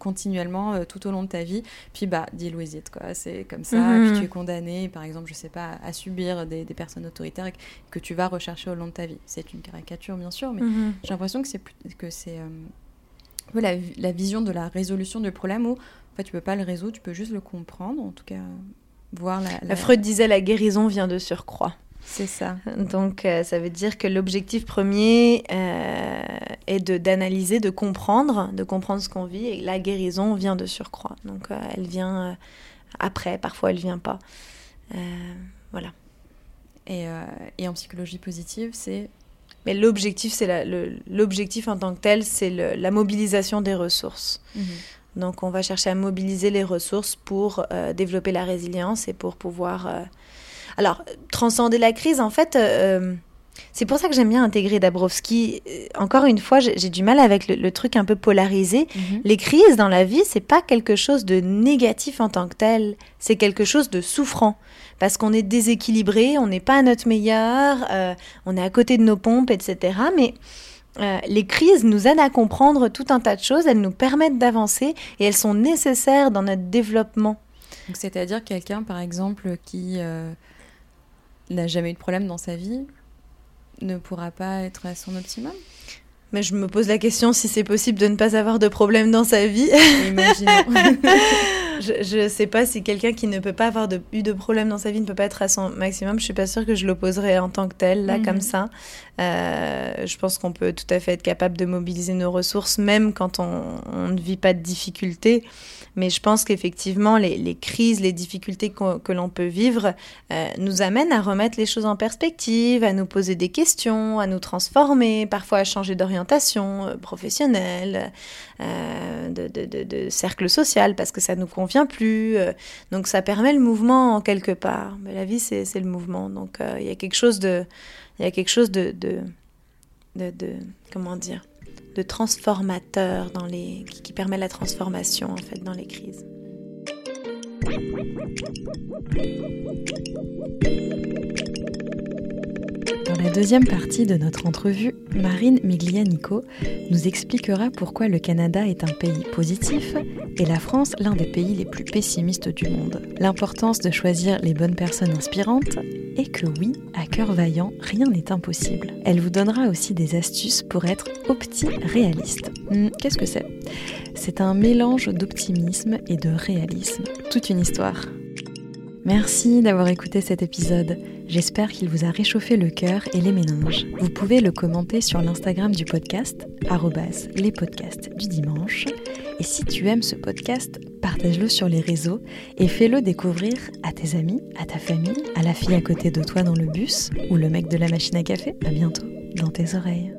continuellement 0.00 0.74
euh, 0.74 0.84
tout 0.84 1.06
au 1.06 1.12
long 1.12 1.22
de 1.22 1.28
ta 1.28 1.44
vie. 1.44 1.62
Puis, 1.92 2.06
bah, 2.08 2.26
dis 2.32 2.52
with 2.52 2.90
quoi. 2.90 3.14
C'est 3.14 3.46
comme 3.48 3.62
ça. 3.62 3.76
Puis 4.00 4.10
tu 4.14 4.18
es 4.18 4.20
mhm. 4.22 4.28
condamné, 4.28 4.88
par 4.88 5.04
exemple, 5.04 5.28
je 5.28 5.34
sais 5.34 5.48
pas, 5.48 5.78
à 5.80 5.92
subir 5.92 6.44
des, 6.44 6.64
personnes 6.64 7.06
autoritaires 7.06 7.52
que 7.88 8.00
tu 8.00 8.14
vas 8.14 8.26
rechercher 8.26 8.68
au 8.68 8.74
long 8.74 8.88
de 8.88 8.90
ta 8.90 9.06
vie. 9.06 9.18
C'est 9.26 9.52
une 9.52 9.60
caricature, 9.60 10.16
bien 10.16 10.32
sûr, 10.32 10.52
mais 10.52 10.62
mhm. 10.62 10.94
j'ai 11.04 11.10
l'impression 11.10 11.40
que 11.40 11.46
c'est 11.46 11.60
que 11.96 12.10
c'est 12.10 12.40
euh, 12.40 12.48
la, 13.54 13.76
la, 13.96 14.10
vision 14.10 14.40
de 14.40 14.50
la 14.50 14.66
résolution 14.66 15.20
du 15.20 15.30
problème 15.30 15.66
où 15.66 15.74
en 15.74 16.16
fait, 16.16 16.24
tu 16.24 16.32
peux 16.32 16.40
pas 16.40 16.56
le 16.56 16.64
résoudre, 16.64 16.94
tu 16.94 17.00
peux 17.00 17.14
juste 17.14 17.30
le 17.30 17.40
comprendre, 17.40 18.02
en 18.02 18.10
tout 18.10 18.24
cas 18.24 18.42
voir 19.12 19.40
la... 19.40 19.50
la... 19.62 19.76
Freud 19.76 20.00
disait 20.00 20.26
la 20.26 20.40
guérison 20.40 20.88
vient 20.88 21.06
de 21.06 21.18
surcroît. 21.20 21.76
C'est 22.08 22.26
ça. 22.26 22.56
Donc, 22.76 23.24
euh, 23.24 23.42
ça 23.42 23.58
veut 23.58 23.68
dire 23.68 23.98
que 23.98 24.06
l'objectif 24.06 24.64
premier 24.64 25.42
euh, 25.52 26.22
est 26.66 26.78
de, 26.78 26.98
d'analyser, 26.98 27.58
de 27.58 27.68
comprendre, 27.68 28.48
de 28.52 28.62
comprendre 28.62 29.02
ce 29.02 29.08
qu'on 29.08 29.24
vit. 29.24 29.46
Et 29.46 29.60
la 29.60 29.78
guérison 29.80 30.34
vient 30.34 30.56
de 30.56 30.66
surcroît. 30.66 31.16
Donc, 31.24 31.50
euh, 31.50 31.58
elle 31.76 31.86
vient 31.86 32.38
après, 33.00 33.38
parfois 33.38 33.70
elle 33.70 33.78
vient 33.78 33.98
pas. 33.98 34.18
voilà. 35.72 35.92
Et, 36.86 37.06
et, 37.58 37.66
en 37.66 37.72
psychologie 37.72 38.18
positive, 38.18 38.70
c'est? 38.72 39.10
Mais 39.66 39.74
l'objectif, 39.74 40.32
c'est 40.32 40.64
l'objectif 41.08 41.66
en 41.66 41.76
tant 41.76 41.92
que 41.92 42.00
tel, 42.00 42.24
c'est 42.24 42.50
la 42.50 42.90
mobilisation 42.92 43.60
des 43.60 43.74
ressources. 43.74 44.40
Mhm. 44.54 44.64
Donc, 45.16 45.42
on 45.42 45.50
va 45.50 45.62
chercher 45.62 45.90
à 45.90 45.96
mobiliser 45.96 46.50
les 46.50 46.62
ressources 46.62 47.16
pour 47.16 47.66
développer 47.96 48.30
la 48.30 48.44
résilience 48.44 49.08
et 49.08 49.12
pour 49.12 49.34
pouvoir 49.34 50.06
alors, 50.76 51.02
transcender 51.32 51.78
la 51.78 51.92
crise, 51.92 52.20
en 52.20 52.30
fait, 52.30 52.54
euh, 52.54 52.60
euh, 53.00 53.14
c'est 53.72 53.86
pour 53.86 53.98
ça 53.98 54.08
que 54.08 54.14
j'aime 54.14 54.28
bien 54.28 54.44
intégrer 54.44 54.78
Dabrowski. 54.78 55.62
Euh, 55.66 55.86
encore 55.98 56.26
une 56.26 56.38
fois, 56.38 56.60
j'ai 56.60 56.90
du 56.90 57.02
mal 57.02 57.18
avec 57.18 57.48
le, 57.48 57.70
truc 57.70 57.96
un 57.96 58.04
peu 58.04 58.16
polarisé. 58.16 58.86
Mhm. 58.94 59.20
Les 59.24 59.36
crises 59.36 59.76
dans 59.76 59.88
la 59.88 60.04
vie, 60.04 60.22
c'est 60.26 60.40
pas 60.40 60.60
quelque 60.60 60.96
chose 60.96 61.24
de 61.24 61.40
négatif 61.40 62.20
en 62.20 62.28
tant 62.28 62.48
que 62.48 62.54
tel, 62.54 62.96
c'est 63.18 63.36
quelque 63.36 63.64
chose 63.64 63.88
de 63.88 64.00
souffrant. 64.00 64.58
Parce 64.98 65.16
qu'on 65.16 65.32
est 65.32 65.42
déséquilibré, 65.42 66.38
on 66.38 66.46
n'est 66.46 66.60
pas 66.60 66.78
à 66.78 66.82
notre 66.82 67.06
meilleur, 67.06 67.76
on 68.46 68.56
est 68.56 68.62
à 68.62 68.70
côté 68.70 68.96
de 68.96 69.02
nos 69.02 69.18
pompes, 69.18 69.50
etc. 69.50 69.94
Mais 70.16 70.32
les 71.28 71.44
crises 71.44 71.84
nous 71.84 72.08
aident 72.08 72.20
à 72.20 72.30
comprendre 72.30 72.88
tout 72.88 73.04
un 73.10 73.20
tas 73.20 73.36
de 73.36 73.42
choses, 73.42 73.66
elles 73.66 73.80
nous 73.80 73.90
permettent 73.90 74.38
d'avancer 74.38 74.94
et 75.20 75.26
elles 75.26 75.36
sont 75.36 75.52
nécessaires 75.52 76.30
dans 76.30 76.42
notre 76.42 76.62
développement. 76.62 77.36
C'est-à-dire 77.92 78.42
quelqu'un, 78.42 78.82
par 78.82 78.98
exemple, 78.98 79.58
qui 79.66 79.98
n'a 81.50 81.66
jamais 81.66 81.90
eu 81.90 81.94
de 81.94 81.98
problème 81.98 82.26
dans 82.26 82.38
sa 82.38 82.56
vie 82.56 82.86
ne 83.82 83.98
pourra 83.98 84.30
pas 84.30 84.60
être 84.62 84.86
à 84.86 84.94
son 84.94 85.14
optimum 85.16 85.52
mais 86.32 86.42
je 86.42 86.54
me 86.54 86.66
pose 86.66 86.88
la 86.88 86.98
question 86.98 87.32
si 87.32 87.48
c'est 87.48 87.64
possible 87.64 87.98
de 87.98 88.08
ne 88.08 88.16
pas 88.16 88.36
avoir 88.36 88.58
de 88.58 88.68
problème 88.68 89.10
dans 89.10 89.24
sa 89.24 89.46
vie. 89.46 89.70
Imaginons. 90.06 90.50
je 91.80 92.16
ne 92.24 92.28
sais 92.28 92.46
pas 92.46 92.66
si 92.66 92.82
quelqu'un 92.82 93.12
qui 93.12 93.26
ne 93.26 93.38
peut 93.38 93.52
pas 93.52 93.66
avoir 93.66 93.88
de, 93.88 94.00
eu 94.12 94.22
de 94.22 94.32
problème 94.32 94.68
dans 94.68 94.78
sa 94.78 94.90
vie 94.90 95.00
ne 95.00 95.06
peut 95.06 95.14
pas 95.14 95.24
être 95.24 95.42
à 95.42 95.48
son 95.48 95.70
maximum. 95.70 96.18
Je 96.18 96.24
suis 96.24 96.34
pas 96.34 96.46
sûre 96.46 96.66
que 96.66 96.74
je 96.74 96.86
l'opposerais 96.86 97.38
en 97.38 97.48
tant 97.48 97.68
que 97.68 97.74
tel, 97.74 98.06
là, 98.06 98.18
comme 98.18 98.36
mhm. 98.36 98.40
ça. 98.40 98.68
Euh, 99.20 100.06
je 100.06 100.16
pense 100.18 100.38
qu'on 100.38 100.52
peut 100.52 100.72
tout 100.72 100.86
à 100.90 101.00
fait 101.00 101.12
être 101.12 101.22
capable 101.22 101.56
de 101.56 101.64
mobiliser 101.64 102.12
nos 102.12 102.30
ressources, 102.30 102.78
même 102.78 103.12
quand 103.12 103.38
on, 103.38 103.62
on 103.92 104.08
ne 104.08 104.20
vit 104.20 104.36
pas 104.36 104.52
de 104.52 104.60
difficultés. 104.60 105.44
Mais 105.96 106.10
je 106.10 106.20
pense 106.20 106.44
qu'effectivement, 106.44 107.16
les, 107.16 107.38
les, 107.38 107.54
crises, 107.54 108.00
les 108.00 108.12
difficultés 108.12 108.70
que 108.70 109.12
l'on 109.12 109.30
peut 109.30 109.46
vivre 109.46 109.94
euh, 110.30 110.48
nous 110.58 110.82
amènent 110.82 111.10
à 111.10 111.22
remettre 111.22 111.58
les 111.58 111.64
choses 111.64 111.86
en 111.86 111.96
perspective, 111.96 112.84
à 112.84 112.92
nous 112.92 113.06
poser 113.06 113.34
des 113.34 113.48
questions, 113.48 114.20
à 114.20 114.26
nous 114.26 114.38
transformer, 114.38 115.24
parfois 115.24 115.58
à 115.58 115.64
changer 115.64 115.94
d'orientation 115.94 116.86
euh, 116.86 116.96
professionnelle, 116.96 118.12
euh, 118.60 119.30
de, 119.30 119.48
de, 119.48 119.64
de, 119.64 119.84
de, 119.84 120.10
cercle 120.10 120.50
social, 120.50 120.94
parce 120.94 121.12
que 121.12 121.22
ça 121.22 121.34
ne 121.34 121.40
nous 121.40 121.46
convient 121.46 121.65
plus. 121.86 122.36
Euh. 122.36 122.52
donc 122.92 123.06
ça 123.06 123.22
permet 123.22 123.52
le 123.52 123.60
mouvement 123.60 124.16
en 124.16 124.20
quelque 124.20 124.52
part. 124.52 124.96
Mais 125.02 125.14
la 125.14 125.24
vie, 125.24 125.40
c'est 125.40 125.64
le 125.74 125.86
mouvement. 125.86 126.30
Donc 126.30 126.60
euh, 126.60 126.76
il 126.80 126.86
y 126.86 126.90
a 126.90 126.94
quelque 126.94 127.14
chose 127.14 127.38
de... 127.38 127.64
Il 128.18 128.24
y 128.24 128.28
a 128.28 128.30
quelque 128.30 128.48
chose 128.48 128.70
de, 128.70 128.92
de, 128.92 129.18
de, 130.14 130.30
de 130.30 130.54
comment 130.90 131.16
dire 131.16 131.42
de 131.96 132.02
transformateur 132.02 133.30
dans 133.30 133.46
les, 133.46 133.84
qui, 134.02 134.12
permet 134.12 134.36
la 134.36 134.50
transformation 134.50 135.32
en 135.32 135.36
fait 135.38 135.62
dans 135.64 135.72
les 135.72 135.86
crises. 135.86 136.26
Dans 142.86 143.20
la 143.22 143.30
deuxième 143.30 143.64
partie 143.64 144.06
de 144.06 144.16
notre 144.16 144.46
entrevue, 144.46 144.94
Marine 145.14 145.58
Miglianico 145.64 146.44
nous 146.90 147.06
expliquera 147.08 147.70
pourquoi 147.70 148.08
le 148.08 148.18
Canada 148.18 148.66
est 148.66 148.84
un 148.84 148.92
pays 148.92 149.24
positif 149.32 149.94
et 150.36 150.44
la 150.44 150.58
France 150.58 150.92
l'un 150.98 151.14
des 151.14 151.26
pays 151.26 151.54
les 151.54 151.64
plus 151.64 151.84
pessimistes 151.84 152.48
du 152.48 152.68
monde. 152.68 153.02
L'importance 153.18 153.78
de 153.78 153.90
choisir 153.90 154.38
les 154.42 154.54
bonnes 154.54 154.74
personnes 154.74 155.16
inspirantes 155.16 155.78
et 156.16 156.26
que 156.26 156.46
oui, 156.60 156.72
à 156.94 157.06
cœur 157.06 157.32
vaillant, 157.32 157.72
rien 157.80 158.06
n'est 158.06 158.30
impossible. 158.30 158.92
Elle 159.04 159.20
vous 159.20 159.30
donnera 159.30 159.68
aussi 159.68 159.94
des 159.94 160.14
astuces 160.14 160.62
pour 160.62 160.84
être 160.84 161.06
opti-réaliste. 161.28 162.50
Hmm, 162.70 162.88
qu'est-ce 163.00 163.18
que 163.18 163.26
c'est? 163.26 163.46
C'est 164.14 164.40
un 164.40 164.54
mélange 164.54 165.08
d'optimisme 165.08 165.98
et 166.06 166.16
de 166.16 166.30
réalisme. 166.30 167.04
Toute 167.30 167.50
une 167.50 167.60
histoire. 167.60 168.06
Merci 169.06 169.62
d'avoir 169.62 169.86
écouté 169.86 170.20
cet 170.20 170.42
épisode. 170.42 170.98
J'espère 171.28 171.70
qu'il 171.70 171.88
vous 171.88 172.04
a 172.04 172.10
réchauffé 172.10 172.56
le 172.56 172.70
cœur 172.70 173.02
et 173.14 173.20
les 173.20 173.30
méninges. 173.30 173.86
Vous 174.00 174.10
pouvez 174.10 174.40
le 174.40 174.50
commenter 174.50 175.00
sur 175.00 175.22
l'Instagram 175.22 175.72
du 175.72 175.84
podcast, 175.84 176.48
les 177.36 177.52
podcasts 177.52 178.10
du 178.16 178.26
dimanche. 178.26 178.86
Et 179.38 179.44
si 179.44 179.64
tu 179.64 179.86
aimes 179.86 180.02
ce 180.02 180.16
podcast, 180.16 180.80
partage-le 181.00 181.48
sur 181.48 181.68
les 181.68 181.80
réseaux 181.80 182.20
et 182.58 182.66
fais-le 182.66 183.00
découvrir 183.00 183.54
à 183.84 183.92
tes 183.92 184.18
amis, 184.18 184.42
à 184.58 184.64
ta 184.64 184.78
famille, 184.78 185.22
à 185.36 185.42
la 185.42 185.54
fille 185.54 185.74
à 185.74 185.80
côté 185.80 186.10
de 186.10 186.24
toi 186.24 186.42
dans 186.42 186.54
le 186.54 186.66
bus 186.66 187.10
ou 187.30 187.36
le 187.36 187.48
mec 187.48 187.68
de 187.68 187.76
la 187.76 187.86
machine 187.86 188.16
à 188.16 188.24
café. 188.24 188.56
À 188.66 188.70
bientôt 188.70 189.06
dans 189.36 189.50
tes 189.50 189.76
oreilles. 189.76 190.12